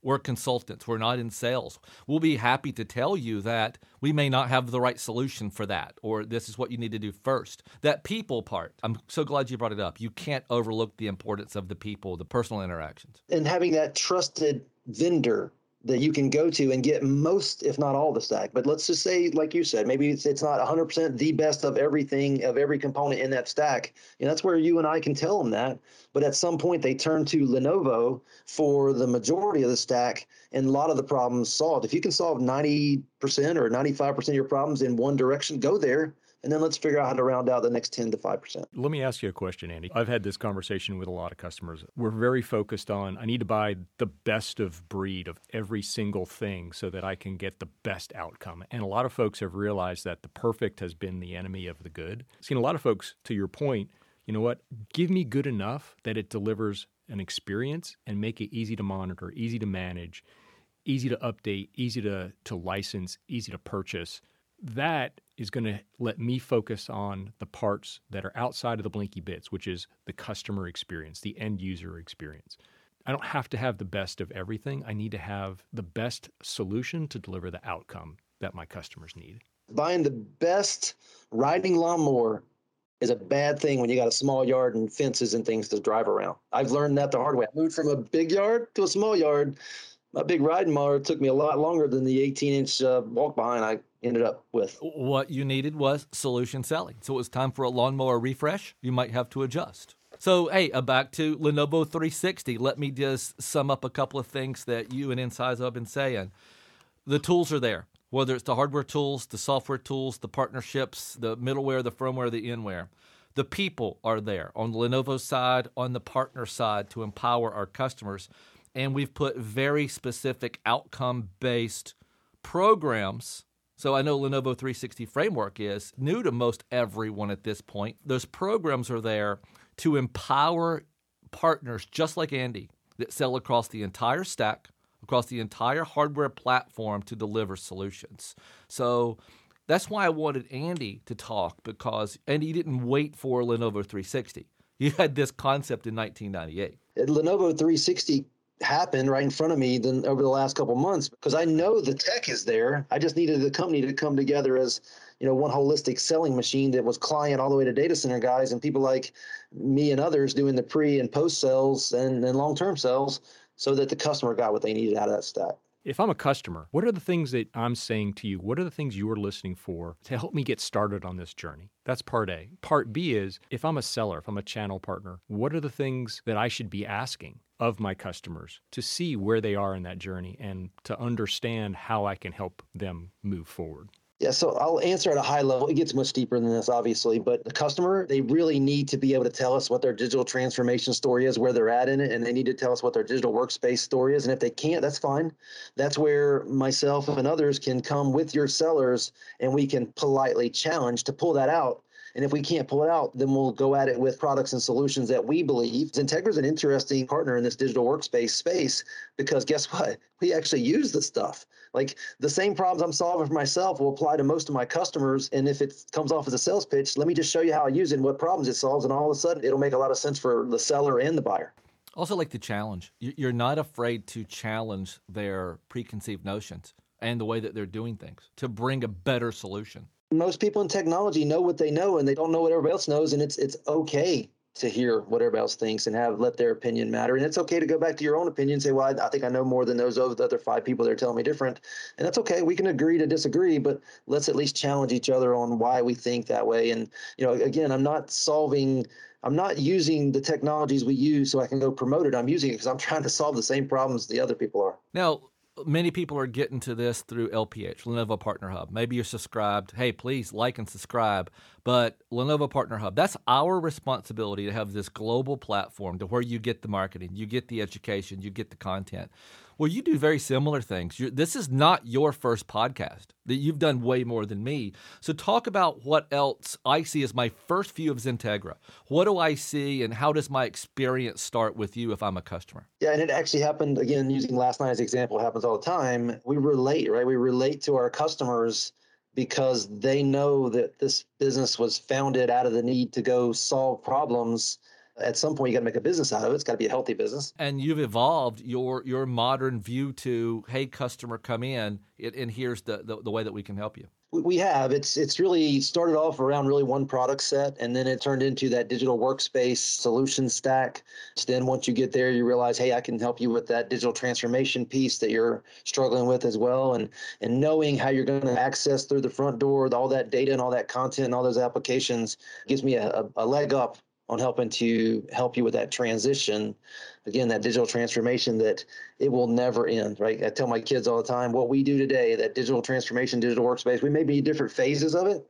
We're 0.00 0.18
consultants. 0.20 0.86
We're 0.86 0.98
not 0.98 1.18
in 1.18 1.30
sales. 1.30 1.80
We'll 2.06 2.20
be 2.20 2.36
happy 2.36 2.70
to 2.72 2.84
tell 2.84 3.16
you 3.16 3.40
that 3.40 3.78
we 4.00 4.12
may 4.12 4.28
not 4.28 4.48
have 4.48 4.70
the 4.70 4.80
right 4.80 4.98
solution 4.98 5.50
for 5.50 5.66
that, 5.66 5.94
or 6.02 6.24
this 6.24 6.48
is 6.48 6.56
what 6.56 6.70
you 6.70 6.78
need 6.78 6.92
to 6.92 7.00
do 7.00 7.10
first. 7.10 7.64
That 7.80 8.04
people 8.04 8.42
part, 8.42 8.74
I'm 8.84 8.98
so 9.08 9.24
glad 9.24 9.50
you 9.50 9.58
brought 9.58 9.72
it 9.72 9.80
up. 9.80 10.00
You 10.00 10.10
can't 10.10 10.44
overlook 10.50 10.96
the 10.98 11.08
importance 11.08 11.56
of 11.56 11.68
the 11.68 11.74
people, 11.74 12.16
the 12.16 12.24
personal 12.24 12.62
interactions. 12.62 13.22
And 13.28 13.46
having 13.46 13.72
that 13.72 13.96
trusted 13.96 14.64
vendor 14.86 15.52
that 15.84 16.00
you 16.00 16.12
can 16.12 16.28
go 16.28 16.50
to 16.50 16.72
and 16.72 16.82
get 16.82 17.02
most, 17.04 17.62
if 17.62 17.78
not 17.78 17.94
all, 17.94 18.12
the 18.12 18.20
stack. 18.20 18.50
But 18.52 18.66
let's 18.66 18.86
just 18.86 19.02
say, 19.02 19.30
like 19.30 19.54
you 19.54 19.62
said, 19.62 19.86
maybe 19.86 20.10
it's, 20.10 20.26
it's 20.26 20.42
not 20.42 20.60
100% 20.60 21.16
the 21.16 21.32
best 21.32 21.64
of 21.64 21.76
everything, 21.76 22.42
of 22.44 22.58
every 22.58 22.78
component 22.78 23.20
in 23.20 23.30
that 23.30 23.48
stack. 23.48 23.94
And 24.18 24.28
that's 24.28 24.42
where 24.42 24.56
you 24.56 24.78
and 24.78 24.86
I 24.86 24.98
can 24.98 25.14
tell 25.14 25.38
them 25.38 25.50
that. 25.50 25.78
But 26.12 26.24
at 26.24 26.34
some 26.34 26.58
point, 26.58 26.82
they 26.82 26.94
turn 26.94 27.24
to 27.26 27.46
Lenovo 27.46 28.20
for 28.46 28.92
the 28.92 29.06
majority 29.06 29.62
of 29.62 29.70
the 29.70 29.76
stack 29.76 30.26
and 30.52 30.66
a 30.66 30.70
lot 30.70 30.90
of 30.90 30.96
the 30.96 31.02
problems 31.02 31.48
solved. 31.48 31.84
If 31.84 31.94
you 31.94 32.00
can 32.00 32.12
solve 32.12 32.38
90% 32.38 33.02
or 33.22 33.70
95% 33.70 34.28
of 34.28 34.34
your 34.34 34.44
problems 34.44 34.82
in 34.82 34.96
one 34.96 35.16
direction, 35.16 35.60
go 35.60 35.78
there 35.78 36.14
and 36.44 36.52
then 36.52 36.60
let's 36.60 36.76
figure 36.76 37.00
out 37.00 37.08
how 37.08 37.12
to 37.14 37.22
round 37.22 37.48
out 37.48 37.62
the 37.62 37.70
next 37.70 37.92
10 37.92 38.12
to 38.12 38.16
5%. 38.16 38.64
Let 38.74 38.90
me 38.90 39.02
ask 39.02 39.22
you 39.22 39.28
a 39.28 39.32
question, 39.32 39.70
Andy. 39.70 39.90
I've 39.94 40.08
had 40.08 40.22
this 40.22 40.36
conversation 40.36 40.98
with 40.98 41.08
a 41.08 41.12
lot 41.12 41.32
of 41.32 41.38
customers. 41.38 41.84
We're 41.96 42.10
very 42.10 42.42
focused 42.42 42.90
on 42.90 43.18
I 43.18 43.24
need 43.24 43.40
to 43.40 43.44
buy 43.44 43.76
the 43.98 44.06
best 44.06 44.60
of 44.60 44.88
breed 44.88 45.26
of 45.26 45.40
every 45.52 45.82
single 45.82 46.26
thing 46.26 46.72
so 46.72 46.90
that 46.90 47.04
I 47.04 47.16
can 47.16 47.36
get 47.36 47.58
the 47.58 47.68
best 47.82 48.12
outcome. 48.14 48.64
And 48.70 48.82
a 48.82 48.86
lot 48.86 49.04
of 49.04 49.12
folks 49.12 49.40
have 49.40 49.54
realized 49.54 50.04
that 50.04 50.22
the 50.22 50.28
perfect 50.28 50.80
has 50.80 50.94
been 50.94 51.18
the 51.18 51.34
enemy 51.34 51.66
of 51.66 51.82
the 51.82 51.90
good. 51.90 52.24
I've 52.38 52.44
seen 52.44 52.58
a 52.58 52.62
lot 52.62 52.76
of 52.76 52.80
folks, 52.80 53.14
to 53.24 53.34
your 53.34 53.48
point, 53.48 53.90
you 54.26 54.32
know 54.32 54.40
what? 54.40 54.60
Give 54.92 55.10
me 55.10 55.24
good 55.24 55.46
enough 55.46 55.96
that 56.04 56.16
it 56.16 56.30
delivers 56.30 56.86
an 57.08 57.18
experience 57.18 57.96
and 58.06 58.20
make 58.20 58.40
it 58.40 58.54
easy 58.54 58.76
to 58.76 58.82
monitor, 58.82 59.32
easy 59.32 59.58
to 59.58 59.66
manage, 59.66 60.22
easy 60.84 61.08
to 61.08 61.16
update, 61.16 61.70
easy 61.74 62.02
to, 62.02 62.32
to 62.44 62.54
license, 62.54 63.18
easy 63.26 63.50
to 63.50 63.58
purchase. 63.58 64.20
That 64.62 65.20
is 65.38 65.50
going 65.50 65.64
to 65.64 65.78
let 65.98 66.18
me 66.18 66.38
focus 66.38 66.90
on 66.90 67.32
the 67.38 67.46
parts 67.46 68.00
that 68.10 68.24
are 68.24 68.32
outside 68.34 68.78
of 68.78 68.82
the 68.82 68.90
blinky 68.90 69.20
bits, 69.20 69.50
which 69.50 69.66
is 69.66 69.86
the 70.04 70.12
customer 70.12 70.66
experience, 70.66 71.20
the 71.20 71.38
end 71.38 71.60
user 71.60 71.98
experience. 71.98 72.58
I 73.06 73.12
don't 73.12 73.24
have 73.24 73.48
to 73.50 73.56
have 73.56 73.78
the 73.78 73.84
best 73.84 74.20
of 74.20 74.30
everything. 74.32 74.84
I 74.86 74.92
need 74.92 75.12
to 75.12 75.18
have 75.18 75.64
the 75.72 75.82
best 75.82 76.28
solution 76.42 77.08
to 77.08 77.18
deliver 77.18 77.50
the 77.50 77.66
outcome 77.66 78.18
that 78.40 78.54
my 78.54 78.66
customers 78.66 79.14
need. 79.16 79.38
Buying 79.70 80.02
the 80.02 80.10
best 80.10 80.94
riding 81.30 81.76
lawnmower 81.76 82.42
is 83.00 83.10
a 83.10 83.16
bad 83.16 83.60
thing 83.60 83.80
when 83.80 83.88
you 83.88 83.96
got 83.96 84.08
a 84.08 84.12
small 84.12 84.44
yard 84.44 84.74
and 84.74 84.92
fences 84.92 85.34
and 85.34 85.46
things 85.46 85.68
to 85.68 85.78
drive 85.78 86.08
around. 86.08 86.36
I've 86.52 86.72
learned 86.72 86.98
that 86.98 87.12
the 87.12 87.18
hard 87.18 87.36
way. 87.36 87.46
I 87.46 87.58
moved 87.58 87.74
from 87.74 87.88
a 87.88 87.96
big 87.96 88.32
yard 88.32 88.74
to 88.74 88.82
a 88.82 88.88
small 88.88 89.16
yard. 89.16 89.56
My 90.18 90.24
big 90.24 90.40
riding 90.40 90.74
mower 90.74 90.98
took 90.98 91.20
me 91.20 91.28
a 91.28 91.32
lot 91.32 91.60
longer 91.60 91.86
than 91.86 92.02
the 92.02 92.20
18 92.20 92.52
inch 92.52 92.82
uh, 92.82 93.02
walk 93.06 93.36
behind 93.36 93.64
I 93.64 93.78
ended 94.02 94.24
up 94.24 94.44
with. 94.50 94.76
What 94.82 95.30
you 95.30 95.44
needed 95.44 95.76
was 95.76 96.08
solution 96.10 96.64
selling. 96.64 96.96
So 97.02 97.14
it 97.14 97.18
was 97.18 97.28
time 97.28 97.52
for 97.52 97.62
a 97.62 97.68
lawnmower 97.68 98.18
refresh. 98.18 98.74
You 98.82 98.90
might 98.90 99.12
have 99.12 99.30
to 99.30 99.44
adjust. 99.44 99.94
So, 100.18 100.48
hey, 100.48 100.72
uh, 100.72 100.80
back 100.80 101.12
to 101.12 101.36
Lenovo 101.36 101.86
360. 101.86 102.58
Let 102.58 102.80
me 102.80 102.90
just 102.90 103.40
sum 103.40 103.70
up 103.70 103.84
a 103.84 103.90
couple 103.90 104.18
of 104.18 104.26
things 104.26 104.64
that 104.64 104.92
you 104.92 105.12
and 105.12 105.20
Inciso 105.20 105.62
have 105.62 105.74
been 105.74 105.86
saying. 105.86 106.32
The 107.06 107.20
tools 107.20 107.52
are 107.52 107.60
there, 107.60 107.86
whether 108.10 108.34
it's 108.34 108.42
the 108.42 108.56
hardware 108.56 108.82
tools, 108.82 109.24
the 109.26 109.38
software 109.38 109.78
tools, 109.78 110.18
the 110.18 110.26
partnerships, 110.26 111.14
the 111.14 111.36
middleware, 111.36 111.84
the 111.84 111.92
firmware, 111.92 112.28
the 112.28 112.48
inware. 112.48 112.88
The 113.36 113.44
people 113.44 114.00
are 114.02 114.20
there 114.20 114.50
on 114.56 114.72
the 114.72 114.78
Lenovo 114.78 115.20
side, 115.20 115.68
on 115.76 115.92
the 115.92 116.00
partner 116.00 116.44
side 116.44 116.90
to 116.90 117.04
empower 117.04 117.54
our 117.54 117.66
customers. 117.66 118.28
And 118.78 118.94
we've 118.94 119.12
put 119.12 119.36
very 119.36 119.88
specific 119.88 120.60
outcome 120.64 121.30
based 121.40 121.94
programs 122.42 123.44
so 123.78 123.94
I 123.94 124.02
know 124.02 124.18
Lenovo 124.18 124.58
360 124.58 125.06
Framework 125.06 125.60
is 125.60 125.92
new 125.96 126.24
to 126.24 126.32
most 126.32 126.64
everyone 126.72 127.30
at 127.30 127.44
this 127.44 127.60
point. 127.60 127.96
Those 128.04 128.24
programs 128.24 128.90
are 128.90 129.00
there 129.00 129.38
to 129.78 129.94
empower 129.94 130.82
partners 131.30 131.86
just 131.86 132.16
like 132.16 132.32
Andy 132.32 132.70
that 132.96 133.12
sell 133.12 133.36
across 133.36 133.68
the 133.68 133.84
entire 133.84 134.24
stack, 134.24 134.70
across 135.04 135.26
the 135.26 135.38
entire 135.38 135.84
hardware 135.84 136.28
platform 136.28 137.02
to 137.02 137.14
deliver 137.14 137.54
solutions. 137.54 138.34
So 138.66 139.18
that's 139.68 139.88
why 139.88 140.06
I 140.06 140.08
wanted 140.08 140.50
Andy 140.50 141.00
to 141.06 141.14
talk 141.14 141.62
because 141.62 142.18
Andy 142.26 142.52
didn't 142.52 142.84
wait 142.84 143.14
for 143.14 143.42
Lenovo 143.42 143.86
360. 143.86 144.48
You 144.80 144.90
had 144.90 145.14
this 145.14 145.30
concept 145.30 145.86
in 145.86 145.94
1998. 145.94 146.78
At 146.96 147.06
Lenovo 147.06 147.56
360 147.56 148.26
happened 148.62 149.10
right 149.10 149.22
in 149.22 149.30
front 149.30 149.52
of 149.52 149.58
me 149.58 149.78
than 149.78 150.04
over 150.06 150.22
the 150.22 150.28
last 150.28 150.56
couple 150.56 150.74
months 150.74 151.08
because 151.08 151.34
I 151.34 151.44
know 151.44 151.80
the 151.80 151.94
tech 151.94 152.28
is 152.28 152.44
there. 152.44 152.86
I 152.90 152.98
just 152.98 153.16
needed 153.16 153.40
the 153.40 153.50
company 153.50 153.80
to 153.82 153.92
come 153.92 154.16
together 154.16 154.56
as 154.56 154.80
you 155.20 155.26
know 155.26 155.34
one 155.34 155.50
holistic 155.50 155.98
selling 155.98 156.34
machine 156.34 156.70
that 156.72 156.84
was 156.84 156.98
client 156.98 157.40
all 157.40 157.50
the 157.50 157.56
way 157.56 157.64
to 157.64 157.72
data 157.72 157.96
center 157.96 158.18
guys 158.18 158.52
and 158.52 158.62
people 158.62 158.82
like 158.82 159.12
me 159.52 159.92
and 159.92 160.00
others 160.00 160.34
doing 160.34 160.54
the 160.54 160.62
pre 160.62 161.00
and 161.00 161.10
post 161.10 161.40
sales 161.40 161.92
and, 161.92 162.24
and 162.24 162.36
long 162.36 162.54
term 162.54 162.76
sales 162.76 163.20
so 163.56 163.74
that 163.74 163.88
the 163.88 163.96
customer 163.96 164.34
got 164.34 164.52
what 164.52 164.62
they 164.62 164.72
needed 164.72 164.96
out 164.96 165.08
of 165.08 165.14
that 165.14 165.24
stack. 165.24 165.54
If 165.84 166.00
I'm 166.00 166.10
a 166.10 166.14
customer, 166.14 166.68
what 166.70 166.84
are 166.84 166.92
the 166.92 167.00
things 167.00 167.30
that 167.30 167.48
I'm 167.54 167.74
saying 167.74 168.14
to 168.14 168.28
you? 168.28 168.38
What 168.38 168.58
are 168.58 168.64
the 168.64 168.70
things 168.70 168.96
you're 168.96 169.16
listening 169.16 169.54
for 169.54 169.96
to 170.04 170.18
help 170.18 170.34
me 170.34 170.44
get 170.44 170.60
started 170.60 171.04
on 171.04 171.16
this 171.16 171.32
journey? 171.32 171.70
That's 171.86 172.02
part 172.02 172.28
A. 172.28 172.50
Part 172.60 172.92
B 172.92 173.14
is 173.14 173.40
if 173.50 173.64
I'm 173.64 173.78
a 173.78 173.82
seller, 173.82 174.18
if 174.18 174.28
I'm 174.28 174.36
a 174.36 174.42
channel 174.42 174.80
partner, 174.80 175.20
what 175.28 175.54
are 175.54 175.60
the 175.60 175.70
things 175.70 176.20
that 176.26 176.36
I 176.36 176.48
should 176.48 176.68
be 176.68 176.84
asking 176.84 177.40
of 177.60 177.80
my 177.80 177.94
customers 177.94 178.60
to 178.72 178.82
see 178.82 179.16
where 179.16 179.40
they 179.40 179.54
are 179.54 179.74
in 179.74 179.82
that 179.82 179.98
journey 179.98 180.36
and 180.40 180.70
to 180.84 180.98
understand 180.98 181.76
how 181.76 182.06
I 182.06 182.14
can 182.14 182.32
help 182.32 182.62
them 182.74 183.12
move 183.22 183.48
forward? 183.48 183.90
Yeah, 184.20 184.32
so 184.32 184.50
I'll 184.54 184.80
answer 184.80 185.12
at 185.12 185.16
a 185.16 185.22
high 185.22 185.42
level. 185.42 185.68
It 185.68 185.74
gets 185.74 185.94
much 185.94 186.12
deeper 186.12 186.40
than 186.40 186.50
this, 186.50 186.68
obviously, 186.68 187.20
but 187.20 187.44
the 187.44 187.52
customer, 187.52 188.04
they 188.04 188.20
really 188.20 188.58
need 188.58 188.88
to 188.88 188.96
be 188.96 189.14
able 189.14 189.22
to 189.22 189.30
tell 189.30 189.54
us 189.54 189.70
what 189.70 189.80
their 189.80 189.92
digital 189.92 190.24
transformation 190.24 190.92
story 190.92 191.24
is, 191.24 191.38
where 191.38 191.52
they're 191.52 191.68
at 191.68 191.88
in 191.88 192.00
it, 192.00 192.10
and 192.10 192.26
they 192.26 192.32
need 192.32 192.46
to 192.46 192.54
tell 192.54 192.72
us 192.72 192.82
what 192.82 192.92
their 192.92 193.04
digital 193.04 193.32
workspace 193.32 193.78
story 193.78 194.16
is. 194.16 194.26
And 194.26 194.32
if 194.32 194.40
they 194.40 194.50
can't, 194.50 194.82
that's 194.82 194.98
fine. 194.98 195.32
That's 195.76 195.96
where 195.96 196.42
myself 196.46 197.06
and 197.06 197.28
others 197.28 197.60
can 197.60 197.80
come 197.80 198.12
with 198.12 198.34
your 198.34 198.48
sellers 198.48 199.12
and 199.38 199.54
we 199.54 199.68
can 199.68 199.86
politely 199.94 200.50
challenge 200.50 201.04
to 201.04 201.12
pull 201.12 201.32
that 201.34 201.48
out 201.48 201.84
and 202.18 202.24
if 202.24 202.32
we 202.32 202.42
can't 202.42 202.66
pull 202.66 202.82
it 202.82 202.90
out, 202.90 203.16
then 203.16 203.32
we'll 203.32 203.52
go 203.52 203.76
at 203.76 203.86
it 203.88 203.96
with 203.96 204.18
products 204.18 204.52
and 204.52 204.60
solutions 204.60 205.08
that 205.08 205.24
we 205.24 205.40
believe. 205.40 205.92
Xentegra 205.92 206.26
is 206.26 206.36
an 206.36 206.44
interesting 206.44 207.06
partner 207.06 207.36
in 207.36 207.44
this 207.44 207.54
digital 207.54 207.86
workspace 207.86 208.30
space 208.30 208.82
because 209.16 209.44
guess 209.44 209.72
what? 209.72 209.98
We 210.20 210.34
actually 210.34 210.62
use 210.62 210.90
the 210.90 211.00
stuff. 211.00 211.46
Like 211.74 211.94
the 212.18 212.28
same 212.28 212.56
problems 212.56 212.82
I'm 212.82 212.92
solving 212.92 213.28
for 213.28 213.34
myself 213.34 213.78
will 213.78 213.90
apply 213.90 214.16
to 214.16 214.24
most 214.24 214.48
of 214.48 214.54
my 214.56 214.64
customers. 214.64 215.28
And 215.32 215.48
if 215.48 215.62
it 215.62 215.84
comes 215.92 216.10
off 216.10 216.26
as 216.26 216.32
a 216.34 216.38
sales 216.38 216.66
pitch, 216.66 216.98
let 216.98 217.06
me 217.06 217.14
just 217.14 217.30
show 217.30 217.40
you 217.40 217.52
how 217.52 217.66
I 217.66 217.68
use 217.68 217.92
it 217.92 217.96
and 217.96 218.04
what 218.04 218.18
problems 218.18 218.48
it 218.48 218.54
solves. 218.54 218.84
And 218.84 218.92
all 218.92 219.08
of 219.08 219.16
a 219.16 219.20
sudden, 219.20 219.44
it'll 219.44 219.56
make 219.56 219.72
a 219.72 219.78
lot 219.78 219.92
of 219.92 219.96
sense 219.96 220.18
for 220.18 220.44
the 220.44 220.58
seller 220.58 220.98
and 220.98 221.16
the 221.16 221.22
buyer. 221.22 221.52
Also, 221.94 222.16
like 222.16 222.30
the 222.30 222.38
challenge. 222.38 222.92
You're 222.98 223.32
not 223.32 223.60
afraid 223.60 224.08
to 224.08 224.24
challenge 224.24 224.98
their 225.08 225.60
preconceived 225.68 226.24
notions 226.24 226.74
and 227.00 227.20
the 227.20 227.24
way 227.24 227.38
that 227.38 227.54
they're 227.54 227.64
doing 227.64 227.94
things 227.96 228.28
to 228.38 228.48
bring 228.48 228.82
a 228.82 228.88
better 228.88 229.30
solution 229.30 229.86
most 230.10 230.40
people 230.40 230.62
in 230.62 230.68
technology 230.68 231.24
know 231.24 231.40
what 231.40 231.58
they 231.58 231.70
know 231.70 231.98
and 231.98 232.08
they 232.08 232.14
don't 232.14 232.32
know 232.32 232.40
what 232.40 232.52
everybody 232.52 232.72
else 232.72 232.88
knows 232.88 233.12
and 233.12 233.22
it's 233.22 233.36
it's 233.38 233.56
okay 233.66 234.28
to 234.54 234.68
hear 234.68 235.02
what 235.02 235.22
everybody 235.22 235.40
else 235.40 235.54
thinks 235.54 235.86
and 235.86 235.94
have 235.94 236.18
let 236.18 236.36
their 236.36 236.50
opinion 236.50 236.90
matter. 236.90 237.14
And 237.14 237.24
it's 237.24 237.38
okay 237.38 237.60
to 237.60 237.66
go 237.66 237.78
back 237.78 237.96
to 237.96 238.02
your 238.02 238.16
own 238.16 238.26
opinion 238.26 238.54
and 238.54 238.62
say 238.62 238.72
well 238.72 238.86
I, 238.86 239.06
I 239.06 239.08
think 239.08 239.22
i 239.22 239.28
know 239.28 239.44
more 239.44 239.64
than 239.64 239.76
those 239.76 239.98
other 239.98 240.38
five 240.38 240.64
people 240.64 240.84
that 240.84 240.90
are 240.90 240.96
telling 240.96 241.16
me 241.16 241.22
different. 241.22 241.60
And 241.96 242.06
that's 242.06 242.18
okay. 242.18 242.42
We 242.42 242.56
can 242.56 242.68
agree 242.68 242.98
to 242.98 243.06
disagree 243.06 243.58
but 243.58 243.80
let's 244.06 244.28
at 244.28 244.36
least 244.36 244.56
challenge 244.56 244.92
each 244.92 245.10
other 245.10 245.34
on 245.34 245.58
why 245.58 245.82
we 245.82 245.94
think 245.94 246.26
that 246.26 246.46
way. 246.46 246.70
And 246.70 246.90
you 247.18 247.26
know 247.26 247.32
again 247.32 247.70
i'm 247.70 247.82
not 247.82 248.10
solving 248.10 248.86
i'm 249.22 249.36
not 249.36 249.58
using 249.58 250.12
the 250.12 250.20
technologies 250.20 250.84
we 250.84 250.94
use 250.94 251.30
so 251.30 251.40
i 251.40 251.46
can 251.46 251.58
go 251.58 251.70
promote 251.70 252.06
it. 252.06 252.14
I'm 252.14 252.28
using 252.28 252.50
it 252.50 252.54
because 252.54 252.66
i'm 252.66 252.78
trying 252.78 253.02
to 253.02 253.10
solve 253.10 253.36
the 253.36 253.42
same 253.42 253.68
problems 253.68 254.06
the 254.06 254.20
other 254.20 254.34
people 254.34 254.62
are. 254.62 254.78
Now 254.94 255.20
many 255.66 255.90
people 255.90 256.18
are 256.18 256.26
getting 256.26 256.60
to 256.60 256.74
this 256.74 257.02
through 257.02 257.30
LPH, 257.30 257.82
Lenovo 257.82 258.18
Partner 258.18 258.50
Hub. 258.50 258.70
Maybe 258.70 258.96
you're 258.96 259.04
subscribed. 259.04 259.72
Hey, 259.72 259.92
please 259.92 260.32
like 260.32 260.58
and 260.58 260.68
subscribe. 260.68 261.30
But 261.64 261.98
Lenovo 262.10 262.50
Partner 262.50 262.78
Hub, 262.78 262.94
that's 262.94 263.16
our 263.26 263.60
responsibility 263.60 264.46
to 264.46 264.52
have 264.52 264.72
this 264.72 264.88
global 264.88 265.36
platform 265.36 265.98
to 265.98 266.06
where 266.06 266.22
you 266.22 266.38
get 266.38 266.62
the 266.62 266.68
marketing, 266.68 267.10
you 267.12 267.26
get 267.26 267.48
the 267.48 267.60
education, 267.60 268.22
you 268.22 268.30
get 268.30 268.50
the 268.50 268.56
content. 268.56 269.10
Well, 269.58 269.68
you 269.68 269.82
do 269.82 269.98
very 269.98 270.20
similar 270.20 270.60
things. 270.60 271.00
You're, 271.00 271.10
this 271.10 271.34
is 271.34 271.50
not 271.50 271.84
your 271.84 272.12
first 272.12 272.46
podcast. 272.46 273.06
That 273.26 273.34
you've 273.34 273.58
done 273.58 273.82
way 273.82 274.04
more 274.04 274.24
than 274.24 274.44
me. 274.44 274.72
So 275.00 275.12
talk 275.12 275.48
about 275.48 275.84
what 275.84 276.06
else 276.12 276.56
I 276.64 276.84
see 276.84 277.02
as 277.02 277.12
my 277.12 277.28
first 277.28 277.74
view 277.74 277.90
of 277.90 277.98
Xentegra. 277.98 278.54
What 278.86 279.06
do 279.06 279.18
I 279.18 279.34
see, 279.34 279.82
and 279.82 279.92
how 279.92 280.12
does 280.12 280.30
my 280.30 280.44
experience 280.44 281.20
start 281.20 281.56
with 281.56 281.76
you 281.76 281.90
if 281.90 282.04
I'm 282.04 282.16
a 282.16 282.22
customer? 282.22 282.68
Yeah, 282.78 282.92
and 282.92 283.02
it 283.02 283.10
actually 283.10 283.40
happened 283.40 283.78
again 283.78 284.08
using 284.08 284.36
last 284.36 284.60
night 284.60 284.70
as 284.70 284.78
example. 284.78 285.18
Happens 285.18 285.44
all 285.44 285.58
the 285.58 285.64
time. 285.64 286.20
We 286.24 286.36
relate, 286.36 286.90
right? 286.92 287.04
We 287.04 287.16
relate 287.16 287.60
to 287.62 287.74
our 287.74 287.90
customers 287.90 288.72
because 289.16 289.66
they 289.80 290.04
know 290.04 290.48
that 290.50 290.78
this 290.78 291.04
business 291.18 291.58
was 291.58 291.76
founded 291.76 292.30
out 292.30 292.46
of 292.46 292.52
the 292.52 292.62
need 292.62 292.92
to 292.92 293.02
go 293.02 293.32
solve 293.32 293.82
problems 293.82 294.58
at 295.00 295.16
some 295.16 295.34
point 295.34 295.50
you 295.50 295.56
got 295.56 295.60
to 295.60 295.64
make 295.64 295.76
a 295.76 295.80
business 295.80 296.12
out 296.12 296.24
of 296.24 296.32
it. 296.32 296.34
It's 296.34 296.44
got 296.44 296.52
to 296.52 296.58
be 296.58 296.66
a 296.66 296.70
healthy 296.70 296.94
business. 296.94 297.32
And 297.38 297.60
you've 297.60 297.80
evolved 297.80 298.40
your 298.40 298.82
your 298.84 299.06
modern 299.06 299.60
view 299.60 299.92
to, 299.94 300.44
hey, 300.48 300.66
customer, 300.66 301.18
come 301.18 301.42
in, 301.42 301.80
and 301.98 302.30
here's 302.30 302.62
the, 302.62 302.82
the, 302.84 303.02
the 303.02 303.10
way 303.10 303.22
that 303.22 303.32
we 303.32 303.42
can 303.42 303.56
help 303.56 303.76
you. 303.76 303.86
We 304.10 304.38
have. 304.38 304.72
It's 304.72 304.96
it's 304.96 305.20
really 305.20 305.60
started 305.60 305.94
off 305.94 306.18
around 306.18 306.46
really 306.46 306.62
one 306.62 306.86
product 306.86 307.20
set, 307.20 307.58
and 307.60 307.76
then 307.76 307.86
it 307.86 308.00
turned 308.00 308.22
into 308.22 308.48
that 308.48 308.68
digital 308.68 308.98
workspace 308.98 309.58
solution 309.58 310.30
stack. 310.30 310.82
So 311.16 311.30
then 311.30 311.44
once 311.44 311.68
you 311.68 311.74
get 311.74 311.92
there, 311.92 312.10
you 312.10 312.24
realize, 312.24 312.56
hey, 312.56 312.72
I 312.72 312.80
can 312.80 312.98
help 312.98 313.20
you 313.20 313.28
with 313.28 313.46
that 313.48 313.68
digital 313.68 313.92
transformation 313.92 314.64
piece 314.64 314.96
that 315.00 315.10
you're 315.10 315.44
struggling 315.64 316.06
with 316.06 316.24
as 316.24 316.38
well, 316.38 316.72
and 316.74 316.88
and 317.20 317.38
knowing 317.38 317.76
how 317.76 317.90
you're 317.90 318.06
going 318.06 318.22
to 318.22 318.40
access 318.40 318.86
through 318.86 319.02
the 319.02 319.10
front 319.10 319.38
door 319.38 319.68
all 319.74 319.88
that 319.88 320.08
data 320.08 320.32
and 320.32 320.40
all 320.40 320.50
that 320.50 320.68
content 320.68 321.04
and 321.04 321.14
all 321.14 321.22
those 321.22 321.36
applications 321.36 322.16
gives 322.46 322.62
me 322.62 322.76
a, 322.76 323.04
a 323.16 323.26
leg 323.26 323.52
up 323.52 323.76
on 324.08 324.18
helping 324.18 324.48
to 324.48 325.06
help 325.12 325.36
you 325.36 325.44
with 325.44 325.52
that 325.54 325.70
transition. 325.70 326.54
Again 327.06 327.28
that 327.28 327.42
digital 327.42 327.66
transformation 327.66 328.38
that 328.38 328.64
it 328.98 329.10
will 329.10 329.26
never 329.26 329.66
end 329.66 329.98
right? 330.00 330.22
I 330.22 330.30
tell 330.30 330.46
my 330.46 330.60
kids 330.60 330.86
all 330.86 330.98
the 330.98 331.08
time 331.08 331.32
what 331.32 331.48
we 331.48 331.62
do 331.62 331.78
today 331.78 332.14
that 332.16 332.34
digital 332.34 332.60
transformation 332.60 333.20
digital 333.20 333.44
workspace 333.44 333.82
we 333.82 333.90
may 333.90 334.04
be 334.04 334.20
different 334.20 334.52
phases 334.52 334.94
of 334.94 335.06
it 335.06 335.26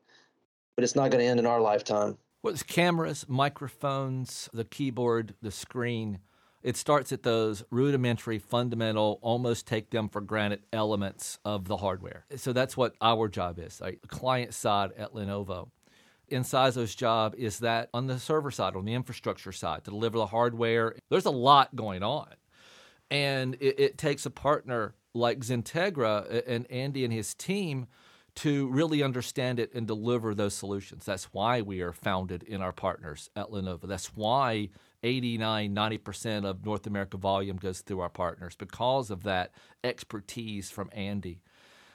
but 0.74 0.84
it's 0.84 0.96
not 0.96 1.10
going 1.10 1.20
to 1.20 1.28
end 1.28 1.40
in 1.40 1.46
our 1.46 1.60
lifetime. 1.60 2.16
It's 2.44 2.62
cameras 2.62 3.26
microphones 3.28 4.48
the 4.52 4.64
keyboard 4.64 5.34
the 5.42 5.50
screen. 5.50 6.20
It 6.62 6.76
starts 6.76 7.12
at 7.12 7.22
those 7.22 7.62
rudimentary 7.70 8.38
fundamental 8.38 9.18
almost 9.22 9.66
take 9.66 9.90
them 9.90 10.08
for 10.08 10.20
granted 10.20 10.62
elements 10.72 11.38
of 11.44 11.66
the 11.66 11.76
hardware. 11.76 12.26
So 12.36 12.52
that's 12.52 12.76
what 12.76 12.94
our 13.00 13.28
job 13.28 13.58
is 13.58 13.80
right? 13.80 14.00
client 14.08 14.54
side 14.54 14.90
at 14.96 15.14
lenovo 15.14 15.68
Inciso's 16.30 16.94
job 16.94 17.34
is 17.36 17.60
that 17.60 17.88
on 17.92 18.06
the 18.06 18.18
server 18.18 18.50
side, 18.50 18.76
on 18.76 18.84
the 18.84 18.94
infrastructure 18.94 19.52
side, 19.52 19.84
to 19.84 19.90
deliver 19.90 20.18
the 20.18 20.26
hardware. 20.26 20.94
There's 21.10 21.26
a 21.26 21.30
lot 21.30 21.74
going 21.74 22.02
on. 22.02 22.34
And 23.10 23.54
it, 23.60 23.80
it 23.80 23.98
takes 23.98 24.26
a 24.26 24.30
partner 24.30 24.94
like 25.14 25.40
Xentegra 25.40 26.42
and 26.46 26.70
Andy 26.70 27.04
and 27.04 27.12
his 27.12 27.34
team 27.34 27.86
to 28.36 28.68
really 28.68 29.02
understand 29.02 29.58
it 29.58 29.74
and 29.74 29.86
deliver 29.86 30.34
those 30.34 30.54
solutions. 30.54 31.04
That's 31.04 31.24
why 31.32 31.60
we 31.60 31.80
are 31.80 31.92
founded 31.92 32.44
in 32.44 32.62
our 32.62 32.72
partners 32.72 33.30
at 33.34 33.50
Lenovo. 33.50 33.88
That's 33.88 34.14
why 34.14 34.68
89, 35.02 35.74
90% 35.74 36.44
of 36.44 36.64
North 36.64 36.86
America 36.86 37.16
volume 37.16 37.56
goes 37.56 37.80
through 37.80 38.00
our 38.00 38.08
partners 38.08 38.54
because 38.56 39.10
of 39.10 39.24
that 39.24 39.50
expertise 39.82 40.70
from 40.70 40.88
Andy. 40.92 41.40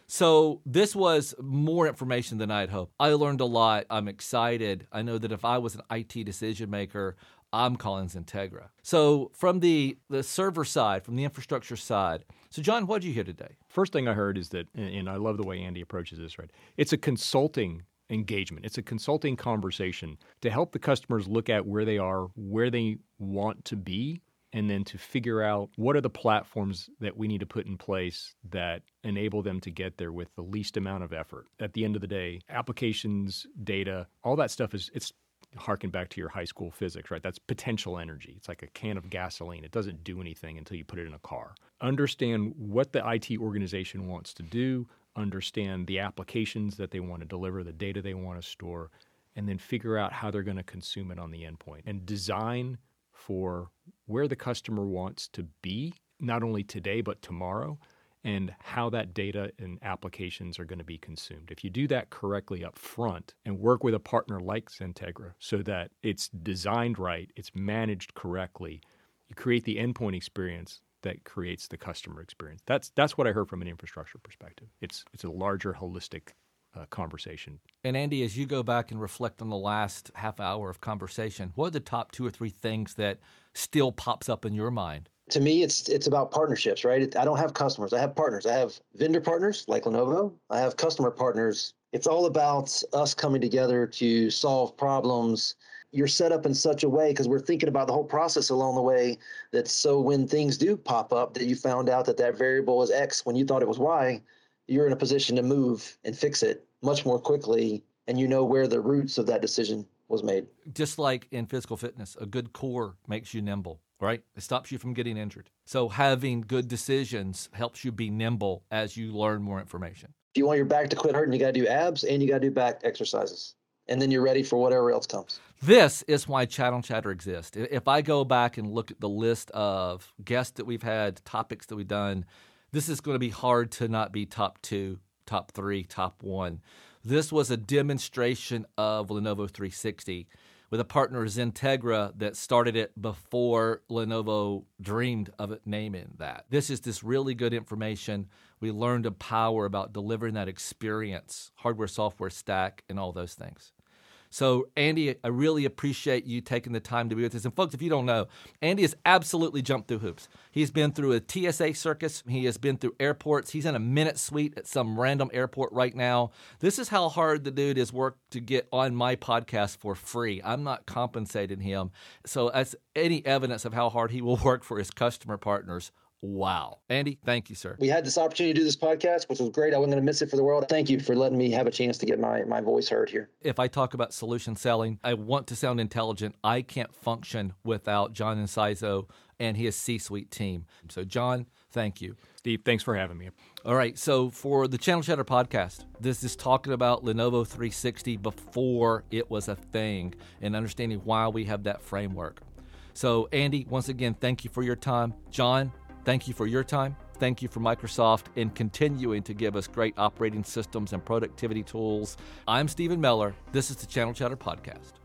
So 0.08 0.62
this 0.66 0.96
was 0.96 1.34
more 1.42 1.88
information 1.88 2.38
than 2.38 2.52
I 2.52 2.62
had 2.62 2.70
hoped. 2.70 2.94
I 3.00 3.10
learned 3.10 3.42
a 3.42 3.46
lot. 3.46 3.86
I'm 3.90 4.08
excited. 4.08 4.88
I 4.92 5.02
know 5.02 5.18
that 5.18 5.32
if 5.32 5.46
I 5.46 5.58
was 5.58 5.76
an 5.76 5.82
IT 5.92 6.26
decision 6.26 6.70
maker, 6.70 7.16
I'm 7.54 7.76
calling 7.76 8.08
Xentegra. 8.08 8.70
So 8.82 9.32
from 9.36 9.60
the 9.60 9.98
the 10.10 10.24
server 10.24 10.66
side, 10.66 11.04
from 11.04 11.16
the 11.16 11.24
infrastructure 11.24 11.76
side. 11.76 12.26
So 12.50 12.62
John, 12.62 12.88
what 12.88 13.02
did 13.02 13.08
you 13.08 13.14
hear 13.14 13.24
today? 13.24 13.58
First 13.70 13.94
thing 13.94 14.08
I 14.08 14.14
heard 14.14 14.38
is 14.38 14.50
that, 14.50 14.68
and 14.76 15.10
I 15.10 15.16
love 15.18 15.38
the 15.38 15.44
way 15.44 15.62
Andy 15.62 15.82
approaches 15.82 16.18
this. 16.18 16.40
Right, 16.40 16.52
it's 16.78 16.94
a 16.94 16.98
consulting 16.98 17.84
engagement. 18.10 18.66
It's 18.66 18.78
a 18.78 18.84
consulting 18.84 19.36
conversation 19.36 20.18
to 20.42 20.50
help 20.50 20.72
the 20.72 20.80
customers 20.80 21.28
look 21.28 21.50
at 21.50 21.66
where 21.66 21.86
they 21.86 21.98
are, 21.98 22.28
where 22.36 22.70
they 22.70 22.98
want 23.20 23.66
to 23.66 23.76
be, 23.76 24.22
and 24.54 24.70
then 24.70 24.84
to 24.86 24.98
figure 24.98 25.42
out 25.42 25.70
what 25.76 25.96
are 25.96 26.02
the 26.02 26.10
platforms 26.10 26.90
that 27.00 27.18
we 27.18 27.28
need 27.28 27.40
to 27.40 27.46
put 27.46 27.66
in 27.66 27.78
place 27.78 28.36
that 28.52 28.84
enable 29.04 29.42
them 29.42 29.60
to 29.60 29.72
get 29.72 29.98
there 29.98 30.12
with 30.12 30.34
the 30.36 30.44
least 30.44 30.78
amount 30.78 31.04
of 31.04 31.12
effort. 31.12 31.48
At 31.60 31.74
the 31.74 31.84
end 31.84 31.96
of 31.96 32.02
the 32.02 32.08
day, 32.08 32.40
applications, 32.50 33.48
data, 33.64 34.08
all 34.24 34.36
that 34.38 34.52
stuff 34.52 34.74
is 34.74 34.92
it's 34.94 35.12
harken 35.56 35.90
back 35.90 36.10
to 36.10 36.22
your 36.22 36.30
high 36.30 36.46
school 36.46 36.72
physics, 36.72 37.12
right? 37.12 37.22
That's 37.22 37.40
potential 37.40 37.98
energy. 37.98 38.34
It's 38.38 38.48
like 38.48 38.64
a 38.64 38.68
can 38.68 38.98
of 38.98 39.10
gasoline. 39.10 39.64
It 39.64 39.72
doesn't 39.72 40.04
do 40.04 40.22
anything 40.22 40.58
until 40.58 40.78
you 40.78 40.86
put 40.86 41.00
it 41.00 41.08
in 41.08 41.14
a 41.14 41.20
car. 41.20 41.56
Understand 41.82 42.54
what 42.58 42.94
the 42.94 43.08
IT 43.08 43.38
organization 43.40 44.08
wants 44.08 44.34
to 44.36 44.44
do, 44.44 44.88
understand 45.16 45.88
the 45.88 46.00
applications 46.00 46.78
that 46.78 46.92
they 46.92 47.00
want 47.00 47.22
to 47.22 47.28
deliver, 47.28 47.64
the 47.64 47.74
data 47.74 48.02
they 48.02 48.14
want 48.14 48.42
to 48.42 48.48
store, 48.48 48.90
and 49.36 49.50
then 49.50 49.58
figure 49.58 49.98
out 49.98 50.14
how 50.14 50.30
they're 50.32 50.44
going 50.44 50.58
to 50.58 50.64
consume 50.64 51.12
it 51.12 51.20
on 51.20 51.32
the 51.32 51.44
endpoint 51.44 51.82
and 51.86 52.06
design 52.06 52.78
for 53.26 53.70
where 54.06 54.28
the 54.28 54.36
customer 54.36 54.86
wants 54.86 55.28
to 55.30 55.44
be, 55.62 55.94
not 56.20 56.44
only 56.44 56.64
today, 56.64 57.02
but 57.02 57.22
tomorrow, 57.22 57.78
and 58.24 58.54
how 58.60 58.90
that 58.90 59.14
data 59.14 59.52
and 59.60 59.78
applications 59.82 60.58
are 60.60 60.66
going 60.66 60.80
to 60.80 60.86
be 60.86 60.98
consumed. 60.98 61.52
If 61.52 61.64
you 61.64 61.70
do 61.70 61.88
that 61.88 62.10
correctly 62.10 62.64
up 62.64 62.78
front 62.78 63.34
and 63.46 63.60
work 63.60 63.84
with 63.84 63.94
a 63.94 64.00
partner 64.00 64.40
like 64.40 64.70
Xentegra 64.70 65.34
so 65.40 65.58
that 65.64 65.92
it's 66.04 66.30
designed 66.30 66.98
right, 67.00 67.30
it's 67.36 67.52
managed 67.54 68.14
correctly, 68.14 68.82
you 69.28 69.36
create 69.36 69.66
the 69.66 69.78
endpoint 69.78 70.16
experience 70.16 70.82
that 71.02 71.24
creates 71.26 71.68
the 71.68 71.78
customer 71.78 72.22
experience. 72.22 72.62
That's 72.66 72.92
that's 72.96 73.18
what 73.18 73.28
I 73.28 73.32
heard 73.32 73.50
from 73.50 73.62
an 73.62 73.68
infrastructure 73.68 74.20
perspective. 74.20 74.70
It's 74.82 75.04
it's 75.14 75.26
a 75.26 75.30
larger 75.30 75.74
holistic 75.74 76.30
uh, 76.76 76.86
conversation. 76.90 77.60
And 77.84 77.98
Andy, 77.98 78.24
as 78.24 78.38
you 78.38 78.46
go 78.46 78.64
back 78.64 78.92
and 78.92 79.02
reflect 79.02 79.42
on 79.42 79.50
the 79.50 79.58
last 79.58 80.12
half 80.16 80.40
hour 80.40 80.70
of 80.70 80.82
conversation, 80.82 81.52
what 81.56 81.68
are 81.68 81.72
the 81.72 81.80
top 81.80 82.12
two 82.12 82.26
or 82.26 82.32
three 82.32 82.50
things 82.50 82.96
that 82.96 83.20
still 83.54 83.92
pops 83.92 84.30
up 84.30 84.46
in 84.46 84.54
your 84.54 84.72
mind? 84.72 85.10
To 85.30 85.40
me, 85.40 85.64
it's 85.64 85.88
it's 85.88 86.08
about 86.08 86.32
partnerships, 86.32 86.84
right? 86.84 87.16
I 87.16 87.24
don't 87.24 87.38
have 87.38 87.54
customers. 87.54 87.94
I 87.94 88.00
have 88.00 88.16
partners. 88.16 88.46
I 88.46 88.54
have 88.54 88.80
vendor 88.96 89.22
partners 89.22 89.64
like 89.68 89.84
Lenovo. 89.84 90.34
I 90.50 90.60
have 90.60 90.76
customer 90.76 91.12
partners. 91.12 91.74
It's 91.94 92.08
all 92.08 92.26
about 92.26 92.82
us 92.92 93.14
coming 93.14 93.40
together 93.40 93.88
to 93.88 94.30
solve 94.30 94.76
problems. 94.76 95.56
You're 95.92 96.08
set 96.08 96.32
up 96.32 96.46
in 96.46 96.54
such 96.54 96.84
a 96.84 96.90
way 96.90 97.12
because 97.12 97.28
we're 97.28 97.40
thinking 97.40 97.70
about 97.70 97.88
the 97.88 97.94
whole 97.94 98.04
process 98.04 98.50
along 98.50 98.76
the 98.76 98.82
way. 98.82 99.18
That 99.52 99.68
so 99.68 100.02
when 100.02 100.28
things 100.28 100.58
do 100.58 100.76
pop 100.76 101.14
up, 101.14 101.36
that 101.36 101.46
you 101.46 101.56
found 101.56 101.88
out 101.88 102.06
that 102.06 102.18
that 102.18 102.38
variable 102.38 102.82
is 102.84 102.92
X 102.92 103.26
when 103.26 103.36
you 103.36 103.46
thought 103.46 103.62
it 103.62 103.68
was 103.68 103.80
Y, 103.80 104.22
you're 104.68 104.88
in 104.88 104.94
a 104.94 104.98
position 104.98 105.36
to 105.36 105.44
move 105.44 105.98
and 106.04 106.18
fix 106.18 106.44
it 106.44 106.66
much 106.82 107.06
more 107.06 107.20
quickly 107.20 107.84
and 108.08 108.20
you 108.20 108.28
know 108.28 108.44
where 108.44 108.68
the 108.68 108.80
roots 108.80 109.18
of 109.18 109.26
that 109.28 109.42
decision 109.42 109.86
was 110.10 110.24
made. 110.24 110.46
Just 110.74 111.00
like 111.00 111.28
in 111.32 111.46
physical 111.46 111.78
fitness, 111.78 112.18
a 112.20 112.26
good 112.26 112.54
core 112.54 112.96
makes 113.08 113.34
you 113.34 113.42
nimble, 113.42 113.80
right? 114.00 114.22
It 114.36 114.44
stops 114.44 114.72
you 114.72 114.78
from 114.78 114.94
getting 114.94 115.18
injured. 115.18 115.50
So 115.66 115.90
having 115.90 116.42
good 116.42 116.68
decisions 116.68 117.50
helps 117.54 117.84
you 117.84 117.92
be 117.92 118.10
nimble 118.10 118.64
as 118.72 118.98
you 118.98 119.14
learn 119.14 119.42
more 119.42 119.60
information. 119.60 120.14
If 120.34 120.40
you 120.40 120.46
want 120.46 120.58
your 120.58 120.66
back 120.66 120.90
to 120.90 120.96
quit 120.96 121.16
hurting, 121.16 121.34
you 121.34 121.40
got 121.40 121.54
to 121.54 121.60
do 121.60 121.68
abs 121.68 122.04
and 122.04 122.22
you 122.22 122.28
got 122.28 122.42
to 122.42 122.48
do 122.48 122.52
back 122.52 122.82
exercises. 122.84 123.56
And 123.88 124.02
then 124.02 124.12
you're 124.12 124.24
ready 124.24 124.44
for 124.44 124.58
whatever 124.58 124.92
else 124.92 125.06
comes. 125.06 125.40
This 125.62 126.04
is 126.04 126.28
why 126.28 126.46
Chat 126.46 126.74
on 126.74 126.82
Chatter 126.82 127.12
exists. 127.12 127.56
If 127.58 127.88
I 127.88 128.02
go 128.02 128.24
back 128.24 128.58
and 128.58 128.72
look 128.72 128.92
at 128.92 129.00
the 129.00 129.10
list 129.10 129.52
of 129.52 130.14
guests 130.24 130.54
that 130.54 130.66
we've 130.66 130.84
had, 130.84 131.24
topics 131.26 131.66
that 131.68 131.76
we've 131.76 131.88
done, 131.88 132.26
this 132.74 132.90
is 132.90 133.00
going 133.00 133.16
to 133.16 133.20
be 133.20 133.30
hard 133.30 133.72
to 133.72 133.88
not 133.88 134.12
be 134.12 134.26
top 134.26 134.62
two, 134.64 135.00
top 135.26 135.52
three, 135.52 135.84
top 135.84 136.24
one. 136.24 136.60
This 137.06 137.32
was 137.32 137.52
a 137.52 137.58
demonstration 137.58 138.66
of 138.78 139.10
Lenovo 139.10 139.50
360 139.50 140.28
with 140.72 140.80
a 140.80 140.86
partner 140.86 141.24
Xentegra 141.28 142.18
that 142.18 142.36
started 142.36 142.76
it 142.76 143.00
before 143.00 143.84
Lenovo 143.92 144.64
dreamed 144.82 145.30
of 145.38 145.52
it 145.52 145.62
naming 145.68 146.16
that. 146.18 146.46
This 146.50 146.72
is 146.72 146.82
this 146.82 147.04
really 147.04 147.36
good 147.36 147.54
information. 147.54 148.28
We 148.60 148.72
learned 148.72 149.06
a 149.06 149.12
power 149.12 149.66
about 149.66 149.94
delivering 149.94 150.34
that 150.34 150.48
experience, 150.48 151.52
hardware, 151.58 151.88
software 151.88 152.32
stack, 152.32 152.84
and 152.90 153.00
all 153.00 153.12
those 153.12 153.36
things. 153.36 153.73
So, 154.34 154.70
Andy, 154.76 155.14
I 155.24 155.28
really 155.28 155.64
appreciate 155.64 156.26
you 156.26 156.42
taking 156.42 156.74
the 156.74 156.80
time 156.80 157.08
to 157.10 157.16
be 157.16 157.22
with 157.22 157.36
us. 157.36 157.46
And, 157.46 157.56
folks, 157.56 157.76
if 157.76 157.84
you 157.84 157.90
don't 157.92 158.08
know, 158.08 158.26
Andy 158.64 158.82
has 158.82 158.96
absolutely 159.06 159.62
jumped 159.62 159.88
through 159.88 160.00
hoops. 160.00 160.28
He's 160.50 160.72
been 160.72 160.92
through 160.92 161.14
a 161.14 161.22
TSA 161.22 161.76
circus, 161.76 162.24
he 162.28 162.46
has 162.46 162.58
been 162.58 162.78
through 162.78 162.96
airports. 163.00 163.52
He's 163.52 163.68
in 163.68 163.76
a 163.76 163.80
minute 163.80 164.18
suite 164.18 164.56
at 164.58 164.66
some 164.66 165.00
random 165.00 165.30
airport 165.34 165.72
right 165.72 165.96
now. 165.96 166.32
This 166.62 166.80
is 166.80 166.90
how 166.90 167.10
hard 167.10 167.44
the 167.44 167.52
dude 167.52 167.78
has 167.78 167.94
worked 167.94 168.32
to 168.32 168.40
get 168.40 168.68
on 168.74 168.96
my 168.96 169.16
podcast 169.16 169.78
for 169.78 169.94
free. 169.94 170.42
I'm 170.44 170.64
not 170.64 170.88
compensating 170.88 171.60
him. 171.60 171.92
So, 172.26 172.50
that's 172.50 172.76
any 172.96 173.24
evidence 173.28 173.66
of 173.66 173.76
how 173.76 173.92
hard 173.92 174.10
he 174.10 174.24
will 174.24 174.38
work 174.44 174.64
for 174.64 174.80
his 174.80 174.90
customer 174.90 175.38
partners. 175.38 175.92
Wow. 176.24 176.80
Andy, 176.90 177.20
thank 177.26 177.50
you, 177.50 177.56
sir. 177.56 177.76
We 177.80 177.90
had 177.90 178.06
this 178.06 178.18
opportunity 178.18 178.54
to 178.54 178.60
do 178.62 178.64
this 178.64 178.78
podcast, 178.78 179.28
which 179.28 179.40
was 179.40 179.50
great. 179.50 179.74
I 179.74 179.78
wasn't 179.78 179.92
going 179.92 180.02
to 180.02 180.06
miss 180.06 180.22
it 180.22 180.30
for 180.30 180.38
the 180.38 180.44
world. 180.44 180.66
Thank 180.70 180.90
you 180.90 181.02
for 181.02 181.18
letting 181.18 181.38
me 181.38 181.52
have 181.52 181.68
a 181.68 181.72
chance 181.72 181.98
to 181.98 182.06
get 182.06 182.18
my, 182.18 182.44
my 182.44 182.62
voice 182.62 182.88
heard 182.88 183.10
here. 183.10 183.30
If 183.42 183.60
I 183.60 183.68
talk 183.68 183.94
about 183.94 184.14
solution 184.14 184.56
selling, 184.56 185.00
I 185.04 185.16
want 185.16 185.48
to 185.48 185.56
sound 185.58 185.82
intelligent. 185.82 186.36
I 186.42 186.62
can't 186.62 186.96
function 186.96 187.52
without 187.66 188.14
John 188.14 188.38
Inciso 188.38 189.10
and 189.38 189.58
his 189.58 189.76
C 189.76 189.98
suite 189.98 190.32
team. 190.32 190.66
So, 190.88 191.04
John, 191.04 191.46
thank 191.74 192.02
you. 192.02 192.16
Steve, 192.38 192.62
thanks 192.64 192.84
for 192.84 192.96
having 192.96 193.18
me. 193.18 193.30
All 193.66 193.76
right. 193.76 193.98
So, 194.00 194.30
for 194.30 194.70
the 194.70 194.78
Channel 194.78 195.04
Chatter 195.04 195.26
podcast, 195.26 195.84
this 196.00 196.24
is 196.24 196.38
talking 196.38 196.72
about 196.72 197.04
Lenovo 197.04 197.46
360 197.46 198.16
before 198.16 199.04
it 199.12 199.30
was 199.30 199.50
a 199.50 199.56
thing 199.56 200.14
and 200.42 200.56
understanding 200.56 201.02
why 201.04 201.28
we 201.28 201.44
have 201.44 201.64
that 201.64 201.82
framework. 201.82 202.40
So, 202.94 203.28
Andy, 203.34 203.66
once 203.70 203.90
again, 203.90 204.14
thank 204.14 204.44
you 204.44 204.52
for 204.52 204.62
your 204.62 204.76
time. 204.76 205.16
John, 205.32 205.72
Thank 206.06 206.28
you 206.28 206.34
for 206.34 206.46
your 206.46 206.64
time. 206.64 206.96
Thank 207.20 207.42
you 207.42 207.48
for 207.48 207.62
Microsoft 207.62 208.26
in 208.36 208.50
continuing 208.50 209.24
to 209.24 209.34
give 209.34 209.56
us 209.56 209.68
great 209.68 209.94
operating 209.98 210.44
systems 210.44 210.92
and 210.92 211.04
productivity 211.04 211.64
tools. 211.64 212.18
I'm 212.48 212.68
Stephen 212.68 213.00
Miller. 213.00 213.34
This 213.54 213.70
is 213.70 213.78
the 213.78 213.86
Channel 213.86 214.14
Chatter 214.14 214.36
Podcast. 214.36 215.03